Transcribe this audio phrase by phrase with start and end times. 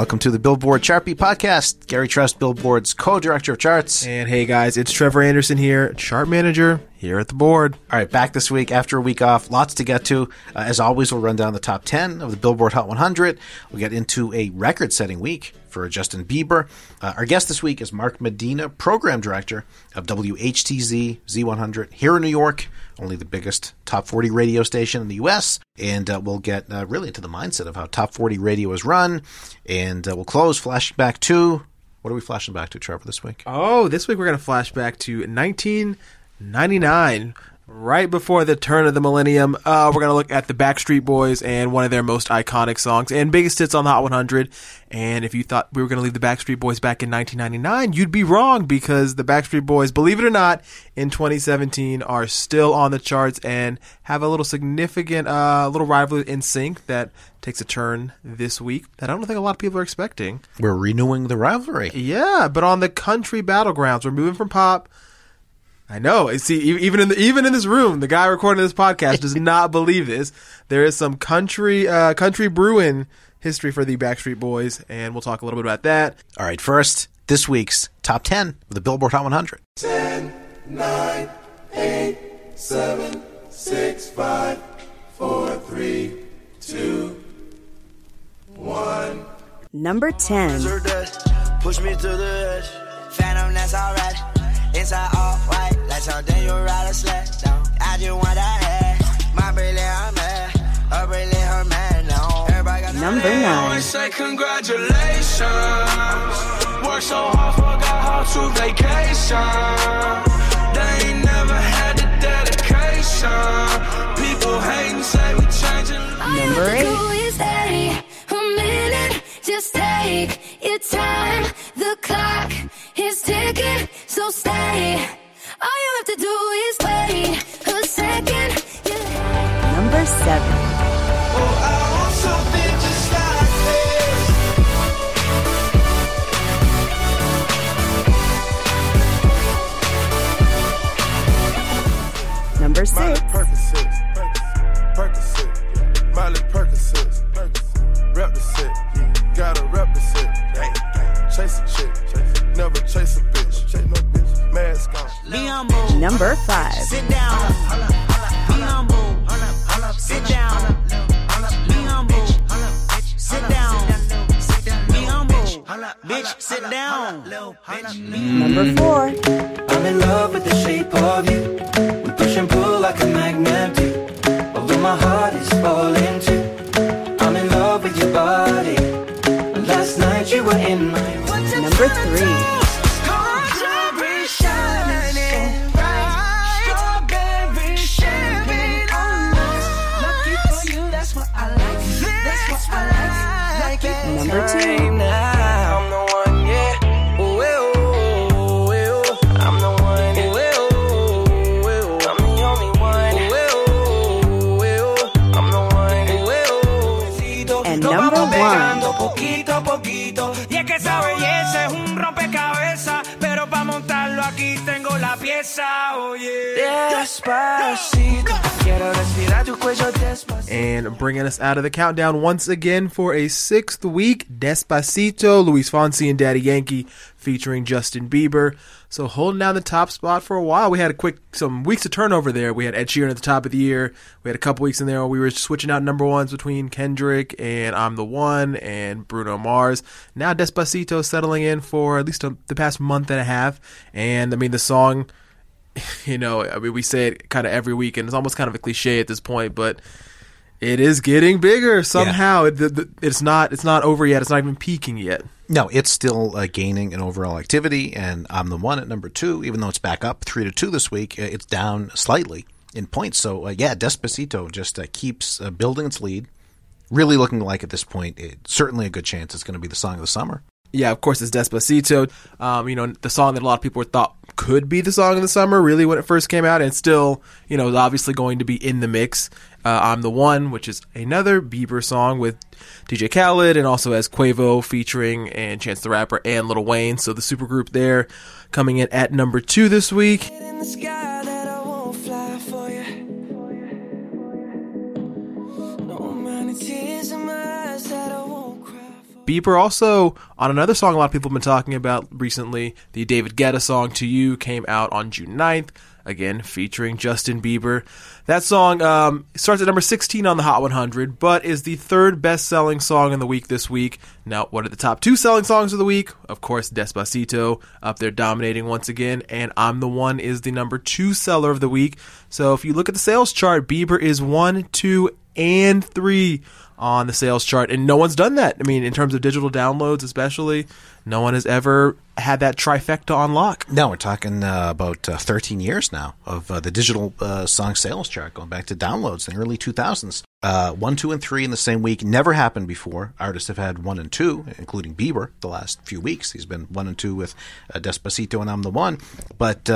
[0.00, 1.86] Welcome to the Billboard Chart Beat Podcast.
[1.86, 4.06] Gary Trust, Billboard's co-director of charts.
[4.06, 7.78] And hey guys, it's Trevor Anderson here, chart manager here at the board.
[7.90, 9.50] All right, back this week after a week off.
[9.50, 10.28] Lots to get to.
[10.54, 13.38] Uh, as always, we'll run down the top 10 of the Billboard Hot 100.
[13.70, 16.68] We'll get into a record setting week for Justin Bieber.
[17.00, 22.22] Uh, our guest this week is Mark Medina, program director of WHTZ Z100 here in
[22.22, 25.58] New York, only the biggest top 40 radio station in the U.S.
[25.78, 28.84] And uh, we'll get uh, really into the mindset of how top 40 radio is
[28.84, 29.22] run.
[29.64, 31.62] And uh, we'll close flashing back to.
[32.02, 33.42] What are we flashing back to, Trevor, this week?
[33.46, 35.26] Oh, this week we're going to flash back to
[36.40, 37.34] 1999,
[37.66, 39.54] right before the turn of the millennium.
[39.62, 42.78] Uh, we're going to look at the Backstreet Boys and one of their most iconic
[42.78, 44.48] songs and biggest hits on the Hot 100.
[44.90, 47.92] And if you thought we were going to leave the Backstreet Boys back in 1999,
[47.92, 50.62] you'd be wrong because the Backstreet Boys, believe it or not,
[50.96, 56.24] in 2017 are still on the charts and have a little significant, uh, little rivalry
[56.24, 57.10] NSYNC that
[57.42, 60.40] takes a turn this week that I don't think a lot of people are expecting.
[60.58, 61.90] We're renewing the rivalry.
[61.92, 64.88] Yeah, but on the country battlegrounds, we're moving from pop.
[65.90, 66.34] I know.
[66.36, 69.72] See, even in the, even in this room, the guy recording this podcast does not
[69.72, 70.32] believe this.
[70.68, 73.08] There is some country uh, country brewing
[73.40, 76.16] history for the Backstreet Boys, and we'll talk a little bit about that.
[76.38, 79.60] All right, first, this week's top 10 of the Billboard Hot 100.
[89.72, 90.60] Number 10.
[91.60, 93.14] Push me to the edge.
[93.14, 94.29] Phantom, that's alright.
[94.74, 97.62] Inside all white, like something you ride a sled down.
[97.80, 99.34] I just want that head.
[99.34, 100.50] My brilliant, I'm mad.
[100.92, 102.06] Her brilliant, her man.
[102.06, 103.80] No, everybody got Number 9.
[103.80, 105.50] say congratulations.
[106.86, 109.50] Work so hard, forgot how to vacation.
[110.74, 113.30] They ain't never had the dedication.
[114.22, 116.04] People hating, say we changing.
[116.36, 117.09] Number 8.
[124.32, 124.94] Stay.
[125.62, 126.34] All you have to do
[126.66, 127.34] is wait
[127.66, 128.50] a second.
[128.86, 129.76] Yeah.
[129.76, 130.42] Number 7.
[131.42, 132.72] I want something
[133.12, 133.40] like.
[142.60, 143.20] Number 6.
[143.32, 143.96] Percocets,
[144.94, 145.50] Percocet,
[146.14, 147.18] Miley Percocets,
[148.14, 148.72] rep the set,
[149.34, 150.30] gotta rep the set,
[151.34, 151.92] chase a chick,
[152.56, 153.29] never chase a
[155.30, 155.96] Be humble.
[155.96, 156.72] Number 5.
[156.74, 157.38] Sit down.
[158.48, 159.14] Be humble.
[159.96, 160.76] Sit down.
[161.68, 162.26] Be humble.
[163.16, 163.86] Sit down.
[164.88, 165.36] Be humble.
[166.04, 167.22] Bitch, sit down.
[168.40, 169.14] Number 4.
[169.68, 171.60] I'm in love with the shape of you.
[172.02, 173.88] We push and pull like a magnet do.
[174.56, 176.42] Although my heart is falling too.
[177.24, 178.76] I'm in love with your body.
[179.68, 181.14] Last night you were in my
[181.54, 182.69] Number 3.
[194.32, 194.90] Eh, oh.
[207.70, 208.80] And Nos number vamos one.
[220.50, 225.70] And bringing us out of the countdown once again for a sixth week, Despacito, Luis
[225.70, 228.54] Fonsi and Daddy Yankee featuring Justin Bieber.
[228.90, 230.70] So holding down the top spot for a while.
[230.70, 232.52] We had a quick some weeks of turnover there.
[232.52, 233.94] We had Ed Sheeran at the top of the year.
[234.22, 236.68] We had a couple weeks in there where we were switching out number ones between
[236.68, 239.82] Kendrick and I'm the One and Bruno Mars.
[240.14, 243.58] Now Despacito settling in for at least a, the past month and a half.
[243.94, 245.08] And I mean the song
[246.04, 248.48] you know, I mean, we say it kind of every week, and it's almost kind
[248.48, 249.80] of a cliche at this point, but
[250.60, 252.44] it is getting bigger somehow.
[252.44, 253.52] It, the, the, it's not.
[253.52, 254.20] It's not over yet.
[254.20, 255.22] It's not even peaking yet.
[255.48, 259.42] No, it's still uh, gaining in overall activity, and I'm the one at number two.
[259.44, 262.86] Even though it's back up three to two this week, uh, it's down slightly in
[262.86, 263.18] points.
[263.18, 266.26] So uh, yeah, Despacito just uh, keeps uh, building its lead.
[266.90, 269.68] Really looking like at this point, it's certainly a good chance it's going to be
[269.68, 270.42] the song of the summer.
[270.72, 272.10] Yeah, of course, it's Despacito.
[272.40, 275.16] Um, you know, the song that a lot of people thought could be the song
[275.16, 278.14] of the summer, really, when it first came out, and still, you know, is obviously
[278.14, 279.30] going to be in the mix.
[279.64, 282.38] Uh, I'm the One, which is another Bieber song with
[282.88, 286.98] DJ Khaled, and also has Quavo featuring and Chance the Rapper and Lil Wayne.
[286.98, 288.06] So the supergroup there
[288.52, 290.30] coming in at number two this week.
[299.30, 303.04] Bieber also on another song a lot of people have been talking about recently, the
[303.04, 305.68] David Guetta song "To You" came out on June 9th,
[306.04, 307.84] again featuring Justin Bieber.
[308.26, 312.20] That song um, starts at number 16 on the Hot 100, but is the third
[312.20, 314.00] best-selling song in the week this week.
[314.24, 316.10] Now, what are the top two selling songs of the week?
[316.28, 320.76] Of course, Despacito up there dominating once again, and I'm the One is the number
[320.76, 321.98] two seller of the week.
[322.28, 326.42] So if you look at the sales chart, Bieber is one, two, and three
[326.80, 328.56] on the sales chart, and no one's done that.
[328.58, 330.66] I mean, in terms of digital downloads, especially,
[331.04, 333.70] no one has ever had that trifecta on lock.
[333.70, 337.74] No, we're talking uh, about uh, 13 years now of uh, the digital uh, song
[337.74, 340.22] sales chart, going back to downloads in the early 2000s.
[340.42, 343.12] Uh, one, two, and three in the same week never happened before.
[343.20, 346.32] Artists have had one and two, including Bieber, the last few weeks.
[346.32, 347.34] He's been one and two with
[347.74, 348.98] uh, Despacito and I'm the One.
[349.36, 349.66] But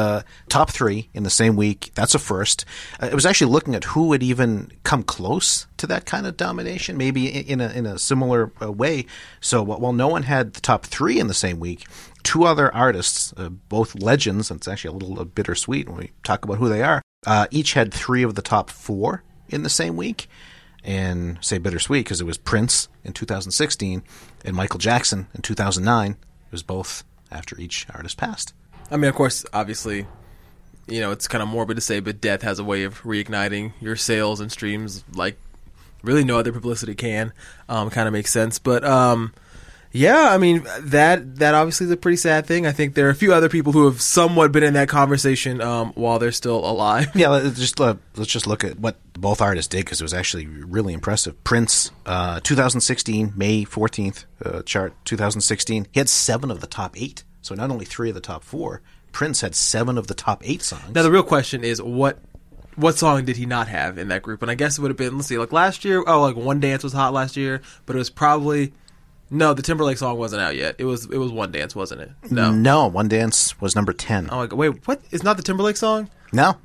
[0.49, 2.65] top three in the same week, that's a first.
[3.03, 6.97] It was actually looking at who had even come close to that kind of domination,
[6.97, 9.05] maybe in a, in a similar way.
[9.41, 11.87] So while no one had the top three in the same week,
[12.22, 16.12] two other artists, uh, both legends, and it's actually a little uh, bittersweet when we
[16.22, 19.70] talk about who they are, uh, each had three of the top four in the
[19.70, 20.28] same week.
[20.87, 24.02] And say bittersweet because it was Prince in 2016
[24.44, 26.11] and Michael Jackson in 2009.
[26.11, 26.19] It
[26.52, 28.52] was both after each artist passed.
[28.90, 30.06] I mean, of course, obviously,
[30.87, 33.72] you know, it's kind of morbid to say, but death has a way of reigniting
[33.81, 35.38] your sales and streams like
[36.02, 37.32] really no other publicity can.
[37.69, 39.32] Um, kind of makes sense, but um,
[39.94, 42.67] yeah, I mean that that obviously is a pretty sad thing.
[42.67, 45.61] I think there are a few other people who have somewhat been in that conversation
[45.61, 47.12] um, while they're still alive.
[47.14, 50.12] Yeah, let's just uh, let's just look at what both artists did because it was
[50.12, 51.43] actually really impressive.
[51.44, 55.87] Prince, uh, 2016, May 14th uh, chart, 2016.
[55.93, 57.23] He had seven of the top eight.
[57.40, 58.82] So not only three of the top four.
[59.12, 60.93] Prince had seven of the top eight songs.
[60.93, 62.19] Now the real question is what
[62.75, 64.43] what song did he not have in that group?
[64.43, 66.02] And I guess it would have been let's see, like last year.
[66.05, 68.73] Oh, like One Dance was hot last year, but it was probably
[69.31, 69.55] no.
[69.55, 70.76] The Timberlake song wasn't out yet.
[70.79, 72.11] It was it was One Dance, wasn't it?
[72.31, 72.50] No.
[72.53, 74.28] no, One Dance was number 10.
[74.31, 74.57] Oh my god!
[74.59, 75.00] Wait, what?
[75.11, 76.11] It's not the Timberlake song.
[76.33, 76.57] No,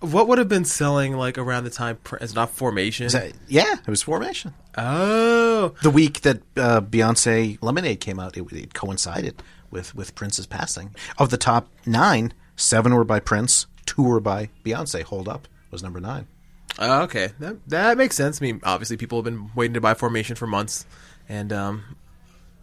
[0.00, 1.98] What would have been selling like around the time?
[2.20, 3.06] It's not Formation.
[3.06, 4.54] Is that- yeah, it was Formation.
[4.78, 10.46] oh, The week that uh, Beyonce Lemonade came out, it, it coincided with, with Prince's
[10.46, 10.94] passing.
[11.18, 15.02] Of the top nine, seven were by Prince, two were by Beyonce.
[15.02, 16.26] Hold Up was number nine.
[16.78, 17.30] Oh, okay.
[17.40, 18.40] That that makes sense.
[18.40, 20.86] I mean, obviously, people have been waiting to buy Formation for months,
[21.28, 21.96] and um,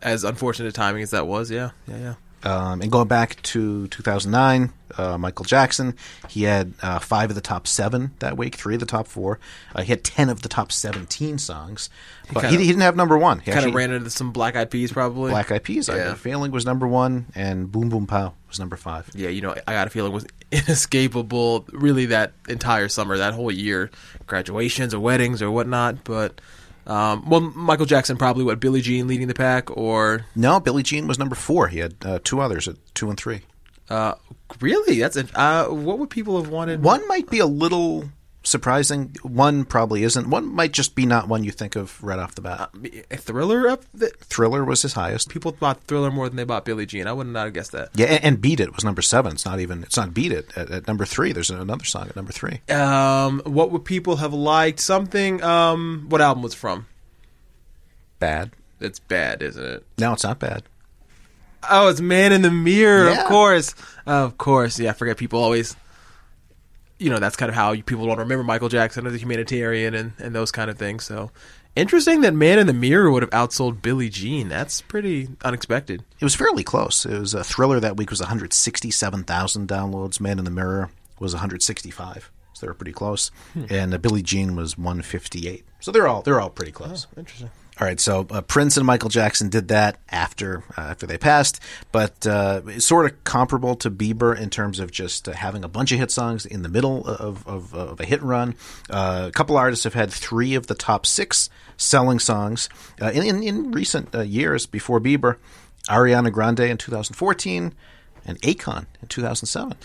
[0.01, 2.13] as unfortunate timing as that was, yeah, yeah, yeah.
[2.43, 5.95] Um, and going back to 2009, uh, Michael Jackson,
[6.29, 9.39] he had uh, five of the top seven that week, three of the top four.
[9.75, 11.89] Uh, he had 10 of the top 17 songs.
[12.31, 13.39] But he, kinda- he didn't have number one.
[13.39, 15.31] He Kind of ran into some Black Eyed Peas, probably.
[15.31, 15.89] Black Eyed Peas.
[15.89, 15.95] Yeah.
[15.95, 16.13] Yeah.
[16.13, 19.09] Failing was number one, and Boom Boom Pow was number five.
[19.15, 21.65] yeah, you know, I got a feeling was inescapable.
[21.73, 23.89] Really, that entire summer, that whole year,
[24.27, 26.03] graduations or weddings or whatnot.
[26.03, 26.39] But
[26.87, 31.07] um, well, Michael Jackson probably what Billie Jean leading the pack, or No, Billie Jean
[31.07, 31.67] was number four.
[31.67, 33.41] He had uh, two others at two and three.
[33.89, 34.15] uh,
[34.61, 34.99] really?
[34.99, 36.81] That's a, uh, what would people have wanted?
[36.81, 38.09] One might be a little
[38.47, 39.15] surprising.
[39.23, 40.29] One probably isn't.
[40.29, 42.69] One might just be not one you think of right off the bat.
[43.11, 43.83] a thriller up.
[43.93, 45.29] The, Thriller was his highest.
[45.29, 47.07] people bought Thriller more than they bought Billie Jean.
[47.07, 47.89] I would not have guessed that.
[47.95, 49.33] Yeah, and, and Beat It was number seven.
[49.33, 49.83] It's not even.
[49.83, 51.31] It's not Beat It at, at number three.
[51.31, 52.61] There's another song at number three.
[52.69, 54.79] Um, what would people have liked?
[54.79, 55.43] Something.
[55.43, 56.87] Um, what album was it from?
[58.19, 58.51] Bad.
[58.79, 59.85] It's bad, isn't it?
[59.97, 60.63] No, it's not bad.
[61.69, 63.21] Oh, it's Man in the Mirror, Yeah.
[63.21, 63.75] of course.
[64.05, 64.79] Of course.
[64.79, 65.75] Yeah, I forget people always
[66.99, 70.13] you know, that's kind of how people don't remember Michael Jackson as a humanitarian and,
[70.19, 71.03] and those kind of things.
[71.05, 71.31] So
[71.75, 74.49] interesting that Man in the Mirror would have outsold Billie Jean.
[74.49, 76.03] That's pretty unexpected.
[76.19, 77.05] It was fairly close.
[77.05, 80.19] It was a thriller that week was 167,000 downloads.
[80.19, 80.89] Man in the Mirror
[81.19, 82.31] was 165.
[82.53, 83.29] So they were pretty close.
[83.69, 85.63] And uh, Billie Jean was 158.
[85.79, 87.05] So they're all they're all pretty close.
[87.15, 87.51] Interesting.
[87.79, 91.59] All right, so uh, Prince and Michael Jackson did that after uh, after they passed,
[91.91, 95.91] but uh, sort of comparable to Bieber in terms of just uh, having a bunch
[95.91, 98.55] of hit songs in the middle of, of, of a hit run.
[98.89, 102.67] Uh, a couple artists have had three of the top six selling songs
[102.99, 105.37] uh, in, in in recent years before Bieber.
[105.87, 107.73] Ariana Grande in 2014
[108.25, 109.77] and Akon in 2007.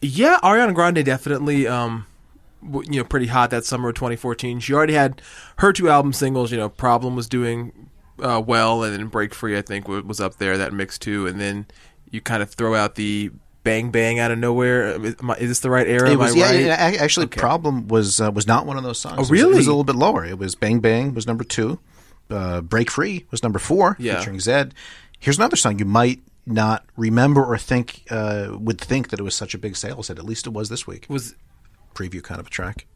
[0.00, 2.06] Yeah, Ariana Grande definitely, um,
[2.62, 4.60] you know, pretty hot that summer of 2014.
[4.60, 5.22] She already had
[5.58, 6.50] her two album singles.
[6.50, 7.90] You know, Problem was doing
[8.22, 11.26] uh, well, and then Break Free, I think, was up there that mix too.
[11.26, 11.66] And then
[12.10, 13.30] you kind of throw out the
[13.64, 14.94] Bang Bang out of nowhere.
[14.94, 15.04] Am
[15.38, 16.08] Is this the right era?
[16.08, 16.84] It Am was I yeah.
[16.86, 17.00] right?
[17.00, 17.40] Actually, Okay.
[17.40, 19.16] problem was uh, was not one of those songs.
[19.18, 20.24] Oh, It was- It was, a little bit lower.
[20.24, 21.78] It was Bang Bang was number two.
[22.30, 24.18] Uh, Break Free was number four, Yeah.
[24.18, 24.72] featuring Zedd.
[25.18, 29.34] Here's another song you might not remember or think uh, would think that it was
[29.34, 30.18] such a big sales hit.
[30.18, 31.06] At least it was this week.
[31.08, 31.34] Was
[31.98, 32.86] Preview kind of a track.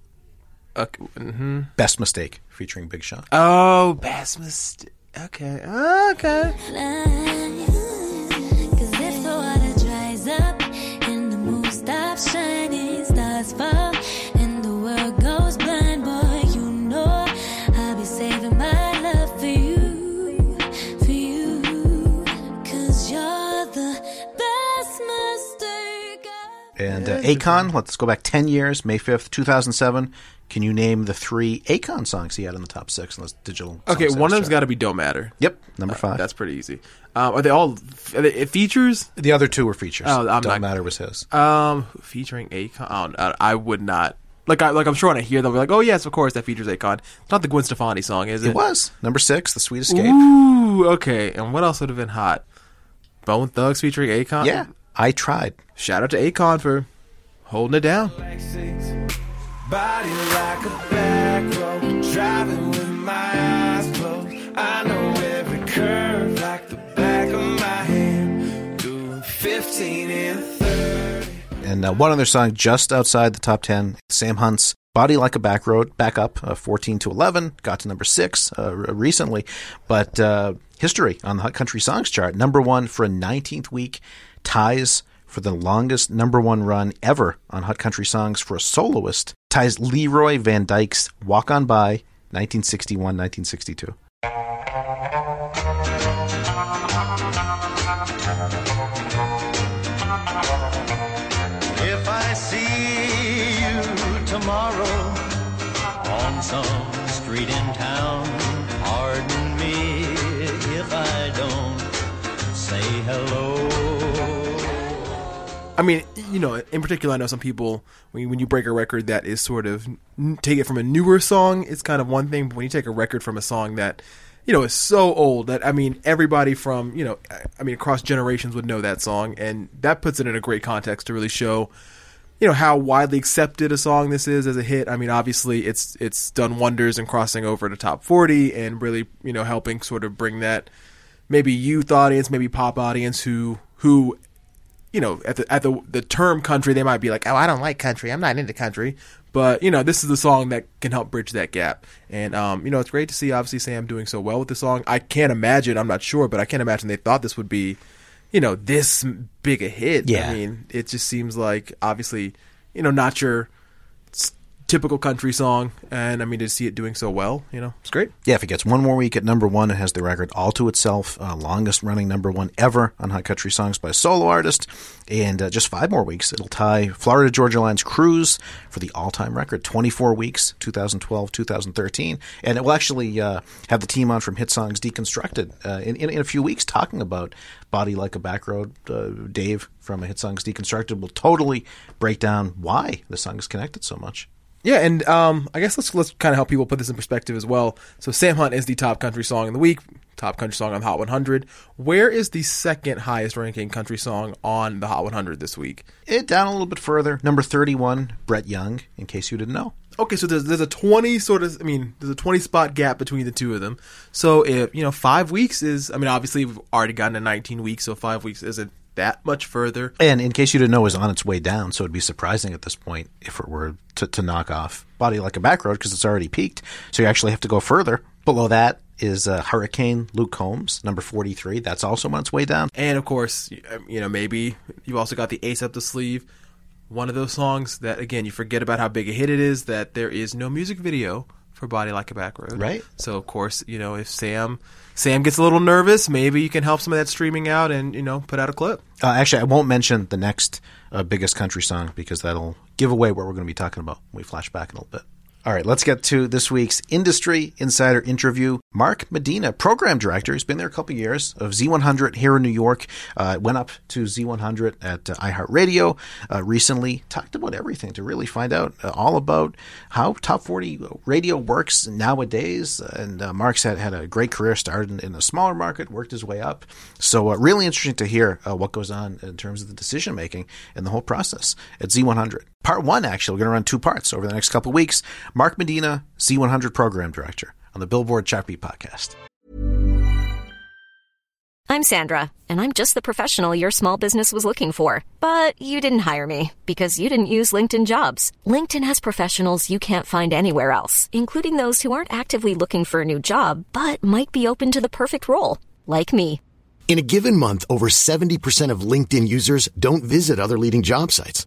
[0.76, 1.66] okay, mhm.
[1.76, 3.24] Best Mistake featuring Big Sean.
[3.32, 4.92] oh, best mistake.
[5.18, 5.60] Okay,
[6.12, 6.52] okay.
[27.38, 30.12] Akon, let's go back 10 years, May 5th, 2007.
[30.50, 33.32] Can you name the three Akon songs he had in the top six on this
[33.44, 33.80] digital?
[33.88, 35.32] Okay, one of them's got to be Don't Matter.
[35.38, 36.18] Yep, number five.
[36.18, 36.78] That's pretty easy.
[37.16, 37.72] Um, are they all
[38.14, 39.10] are they features?
[39.14, 40.08] the other two were features.
[40.10, 41.26] Oh, I'm Don't not- Matter was his.
[41.32, 42.86] Um, featuring Akon.
[42.90, 44.16] I, don't- I, I would not.
[44.46, 46.12] Like I like I'm sure when I hear them, I'll be like, oh yes, of
[46.12, 46.98] course that features Akon.
[47.22, 48.50] It's not the Gwen Stefani song, is it?
[48.50, 50.04] It was number six, The Sweet Escape.
[50.04, 51.32] Ooh, okay.
[51.32, 52.44] And what else would have been hot?
[53.24, 54.44] Bone Thugs featuring Akon.
[54.46, 55.54] Yeah, I tried.
[55.76, 56.86] Shout out to Akon for
[57.52, 58.08] holding it down.
[59.68, 64.34] Body like a back road, driving with my eyes closed.
[64.56, 68.78] I know every curve like the back of my hand.
[68.78, 71.30] Doing 15 and 30.
[71.64, 75.38] And uh, one other song just outside the top 10, Sam Hunt's Body Like a
[75.38, 79.44] Back Road, back up uh, 14 to 11, got to number six uh, recently.
[79.88, 84.00] But uh, history on the Hot Country Songs chart, number one for a 19th week,
[84.42, 89.32] ties for the longest number one run ever on Hot Country Songs for a soloist,
[89.48, 93.94] ties Leroy Van Dyke's Walk On By, 1961 1962.
[115.78, 118.66] I mean, you know, in particular, I know some people when you, when you break
[118.66, 119.88] a record that is sort of
[120.42, 122.48] take it from a newer song, it's kind of one thing.
[122.48, 124.02] But when you take a record from a song that
[124.44, 127.18] you know is so old that I mean, everybody from you know,
[127.58, 130.62] I- mean, across generations would know that song, and that puts it in a great
[130.62, 131.70] context to really show.
[132.38, 134.88] You know how widely accepted a song this is as a hit.
[134.88, 139.06] I mean, obviously, it's it's done wonders in crossing over to top forty and really,
[139.22, 140.68] you know, helping sort of bring that
[141.28, 144.18] maybe youth audience, maybe pop audience who who
[144.92, 147.46] you know, at the at the the term country, they might be like, "Oh, I
[147.46, 148.12] don't like country.
[148.12, 148.96] I'm not into country."
[149.32, 151.86] But you know, this is the song that can help bridge that gap.
[152.10, 154.54] And um, you know, it's great to see obviously Sam doing so well with the
[154.54, 154.84] song.
[154.86, 155.78] I can't imagine.
[155.78, 157.78] I'm not sure, but I can't imagine they thought this would be,
[158.30, 159.04] you know, this
[159.42, 160.10] big a hit.
[160.10, 160.30] Yeah.
[160.30, 162.34] I mean, it just seems like obviously,
[162.74, 163.48] you know, not your
[164.72, 165.70] typical country song.
[165.90, 168.10] And I mean, to see it doing so well, you know, it's great.
[168.24, 170.50] Yeah, if it gets one more week at number one, it has the record all
[170.52, 174.28] to itself, uh, longest running number one ever on Hot Country Songs by a solo
[174.28, 174.66] artist.
[175.08, 178.38] And uh, just five more weeks, it'll tie Florida Georgia Line's Cruise
[178.70, 182.18] for the all time record 24 weeks, 2012, 2013.
[182.42, 185.96] And it will actually uh, have the team on from Hit Songs Deconstructed uh, in,
[185.96, 187.34] in, in a few weeks talking about
[187.70, 188.72] Body Like a Back Road.
[188.88, 191.66] Uh, Dave from Hit Songs Deconstructed will totally
[191.98, 194.30] break down why the song is connected so much.
[194.62, 197.36] Yeah, and um, I guess let's let's kind of help people put this in perspective
[197.36, 197.76] as well.
[197.98, 199.80] So Sam Hunt is the top country song in the week,
[200.16, 201.46] top country song on the Hot 100.
[201.76, 205.84] Where is the second highest ranking country song on the Hot 100 this week?
[206.06, 207.18] It down a little bit further.
[207.24, 209.72] Number 31, Brett Young, in case you didn't know.
[209.98, 212.96] Okay, so there's there's a twenty sort of I mean there's a twenty spot gap
[212.98, 213.76] between the two of them.
[214.10, 217.62] So if you know five weeks is I mean obviously we've already gotten to nineteen
[217.62, 219.94] weeks, so five weeks isn't that much further.
[220.00, 222.00] And in case you didn't know, it was on its way down, so it'd be
[222.00, 225.64] surprising at this point if it were to, to knock off Body Like a Back
[225.64, 226.62] Road because it's already peaked.
[226.90, 228.02] So you actually have to go further.
[228.24, 231.60] Below that is uh, Hurricane Luke Combs, number 43.
[231.60, 232.68] That's also on its way down.
[232.74, 236.24] And of course, um, you know maybe you also got the Ace up the sleeve.
[236.88, 239.64] One of those songs that again you forget about how big a hit it is.
[239.64, 242.60] That there is no music video for Body Like a Back Road.
[242.60, 242.84] Right.
[242.96, 244.60] So of course you know if Sam
[244.94, 247.94] Sam gets a little nervous, maybe you can help some of that streaming out and
[247.94, 248.82] you know put out a clip.
[249.02, 253.10] Uh, actually, I won't mention the next uh, biggest country song because that'll give away
[253.12, 255.02] what we're going to be talking about when we flash back in a little bit.
[255.44, 258.58] All right, let's get to this week's Industry Insider interview.
[258.72, 262.48] Mark Medina, program director, he's been there a couple years of Z100 here in New
[262.48, 262.86] York.
[263.16, 265.98] Uh, went up to Z100 at uh, iHeartRadio
[266.32, 267.02] uh, recently.
[267.08, 269.56] Talked about everything to really find out uh, all about
[269.90, 272.78] how top 40 radio works nowadays.
[272.78, 276.12] And uh, Mark's had, had a great career, started in, in a smaller market, worked
[276.12, 276.64] his way up.
[277.00, 280.14] So, uh, really interesting to hear uh, what goes on in terms of the decision
[280.14, 280.46] making
[280.76, 282.44] and the whole process at Z100.
[282.62, 285.02] Part one, actually, we're going to run two parts over the next couple of weeks.
[285.34, 289.16] Mark Medina, Z100 Program Director on the Billboard Chart Beat podcast.
[291.68, 295.04] I'm Sandra, and I'm just the professional your small business was looking for.
[295.20, 298.30] But you didn't hire me because you didn't use LinkedIn jobs.
[298.46, 303.00] LinkedIn has professionals you can't find anywhere else, including those who aren't actively looking for
[303.00, 306.40] a new job but might be open to the perfect role, like me.
[306.88, 311.46] In a given month, over 70% of LinkedIn users don't visit other leading job sites.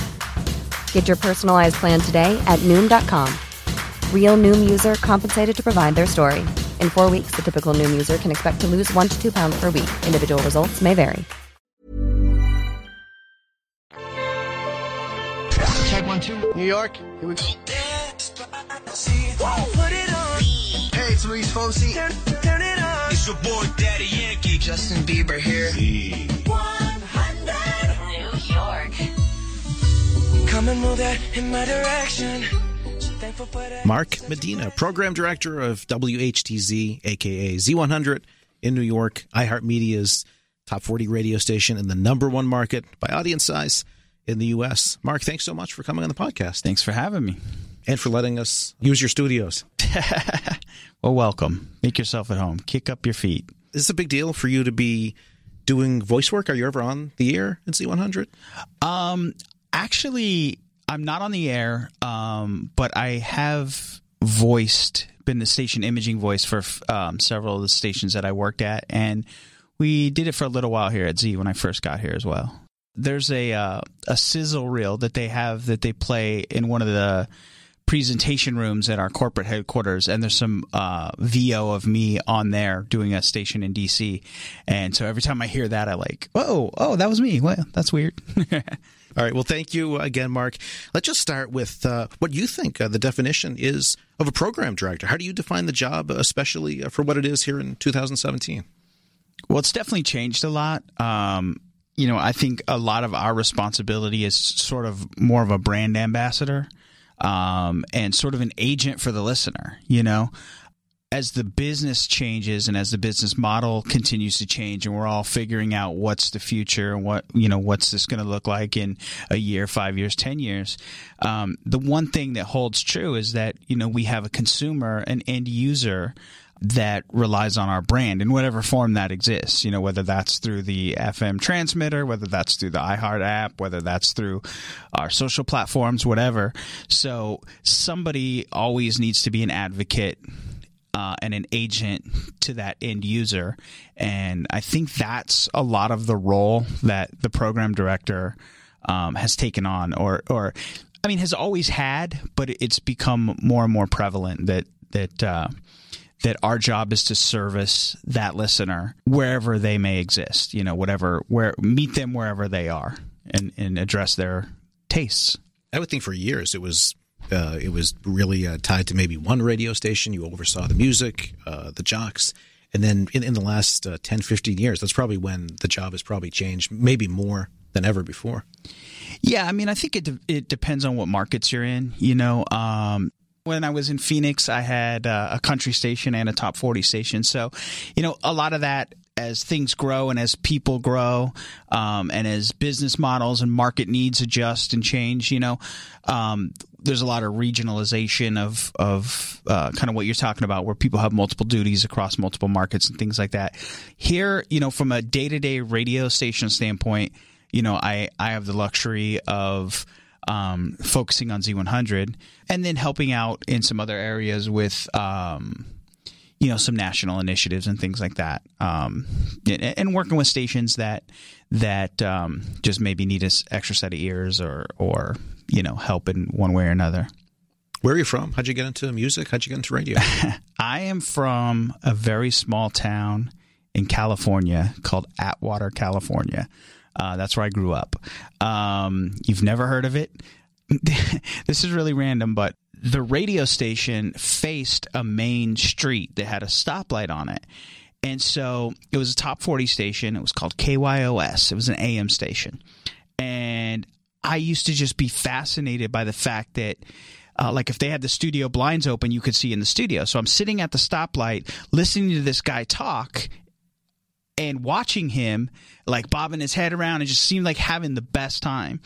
[0.93, 3.27] Get your personalized plan today at Noom.com.
[4.13, 6.39] Real Noom user compensated to provide their story.
[6.79, 9.59] In four weeks, the typical Noom user can expect to lose one to two pounds
[9.59, 9.89] per week.
[10.05, 11.25] Individual results may vary.
[15.89, 16.53] Check one, two.
[16.55, 17.43] New York, here we go.
[20.93, 21.93] Hey, it's Luis Fonsi.
[21.93, 23.11] Turn, turn it on.
[23.11, 24.57] It's your boy, Daddy Yankee.
[24.57, 25.71] Justin Bieber here.
[25.71, 26.40] 100
[33.85, 38.23] Mark Medina, Program Director of WHTZ, aka Z100
[38.61, 40.25] in New York, iHeartMedia's
[40.65, 43.85] top 40 radio station in the number one market by audience size
[44.27, 44.97] in the U.S.
[45.03, 46.61] Mark, thanks so much for coming on the podcast.
[46.61, 47.37] Thanks for having me.
[47.87, 49.63] And for letting us use your studios.
[51.03, 51.67] Well, welcome.
[51.81, 52.59] Make yourself at home.
[52.59, 53.49] Kick up your feet.
[53.73, 55.15] Is this a big deal for you to be
[55.65, 56.47] doing voice work?
[56.47, 58.27] Are you ever on the air at Z100?
[58.83, 59.33] Um,
[59.73, 66.19] actually, I'm not on the air, um, but I have voiced, been the station imaging
[66.19, 69.25] voice for um, several of the stations that I worked at, and
[69.77, 72.13] we did it for a little while here at Z when I first got here
[72.15, 72.59] as well.
[72.95, 76.87] There's a uh, a sizzle reel that they have that they play in one of
[76.87, 77.27] the
[77.85, 82.85] presentation rooms at our corporate headquarters and there's some uh, VO of me on there
[82.87, 84.21] doing a station in DC
[84.67, 87.41] and so every time I hear that I like oh oh that was me.
[87.41, 88.13] Well that's weird
[89.17, 89.33] All right.
[89.33, 90.57] Well, thank you again, Mark.
[90.93, 94.75] Let's just start with uh, what you think uh, the definition is of a program
[94.75, 95.07] director.
[95.07, 98.63] How do you define the job, especially uh, for what it is here in 2017?
[99.49, 100.83] Well, it's definitely changed a lot.
[100.97, 101.59] Um,
[101.95, 105.57] you know, I think a lot of our responsibility is sort of more of a
[105.57, 106.69] brand ambassador
[107.19, 109.77] um, and sort of an agent for the listener.
[109.87, 110.31] You know,
[111.11, 115.25] as the business changes and as the business model continues to change, and we're all
[115.25, 118.77] figuring out what's the future and what you know what's this going to look like
[118.77, 118.97] in
[119.29, 120.77] a year, five years, ten years.
[121.19, 125.03] Um, the one thing that holds true is that you know we have a consumer,
[125.05, 126.15] an end user
[126.61, 129.65] that relies on our brand in whatever form that exists.
[129.65, 133.81] You know, whether that's through the FM transmitter, whether that's through the iHeart app, whether
[133.81, 134.43] that's through
[134.93, 136.53] our social platforms, whatever.
[136.87, 140.17] So somebody always needs to be an advocate.
[140.93, 142.03] Uh, and an agent
[142.41, 143.55] to that end user.
[143.95, 148.35] And I think that's a lot of the role that the program director
[148.89, 150.53] um, has taken on, or, or,
[151.01, 155.47] I mean, has always had, but it's become more and more prevalent that, that, uh,
[156.23, 161.23] that our job is to service that listener wherever they may exist, you know, whatever,
[161.29, 162.97] where meet them wherever they are
[163.29, 164.49] and, and address their
[164.89, 165.37] tastes.
[165.71, 166.95] I would think for years it was
[167.31, 170.13] uh, it was really uh, tied to maybe one radio station.
[170.13, 172.33] You oversaw the music, uh, the jocks.
[172.73, 175.91] And then in, in the last uh, 10, 15 years, that's probably when the job
[175.91, 178.45] has probably changed, maybe more than ever before.
[179.21, 181.93] Yeah, I mean, I think it de- it depends on what markets you're in.
[181.97, 183.11] You know, um,
[183.43, 186.81] when I was in Phoenix, I had uh, a country station and a top 40
[186.81, 187.23] station.
[187.23, 187.51] So,
[187.95, 191.33] you know, a lot of that as things grow and as people grow
[191.71, 195.59] um, and as business models and market needs adjust and change, you know,
[196.05, 200.65] um, there's a lot of regionalization of of uh, kind of what you're talking about,
[200.65, 203.55] where people have multiple duties across multiple markets and things like that.
[203.97, 207.11] Here, you know, from a day to day radio station standpoint,
[207.51, 209.85] you know, I I have the luxury of
[210.27, 212.15] um, focusing on Z100
[212.49, 214.87] and then helping out in some other areas with.
[214.95, 215.65] Um,
[216.39, 219.05] you know some national initiatives and things like that, um,
[219.47, 221.03] and, and working with stations that
[221.51, 225.15] that um, just maybe need an extra set of ears or or
[225.47, 227.07] you know help in one way or another.
[227.81, 228.33] Where are you from?
[228.33, 229.29] How'd you get into music?
[229.29, 229.99] How'd you get into radio?
[230.59, 233.31] I am from a very small town
[233.75, 236.47] in California called Atwater, California.
[236.95, 237.95] Uh, that's where I grew up.
[238.39, 240.11] Um, you've never heard of it?
[240.69, 246.47] this is really random, but the radio station faced a main street that had a
[246.47, 247.45] stoplight on it.
[248.03, 250.15] And so it was a top 40 station.
[250.15, 251.51] It was called KYOS.
[251.51, 252.61] It was an AM station.
[253.19, 253.85] And
[254.23, 256.77] I used to just be fascinated by the fact that
[257.39, 260.05] uh, like if they had the studio blinds open, you could see in the studio.
[260.05, 263.29] So I'm sitting at the stoplight listening to this guy talk
[264.37, 265.49] and watching him
[265.85, 268.79] like bobbing his head around and just seemed like having the best time.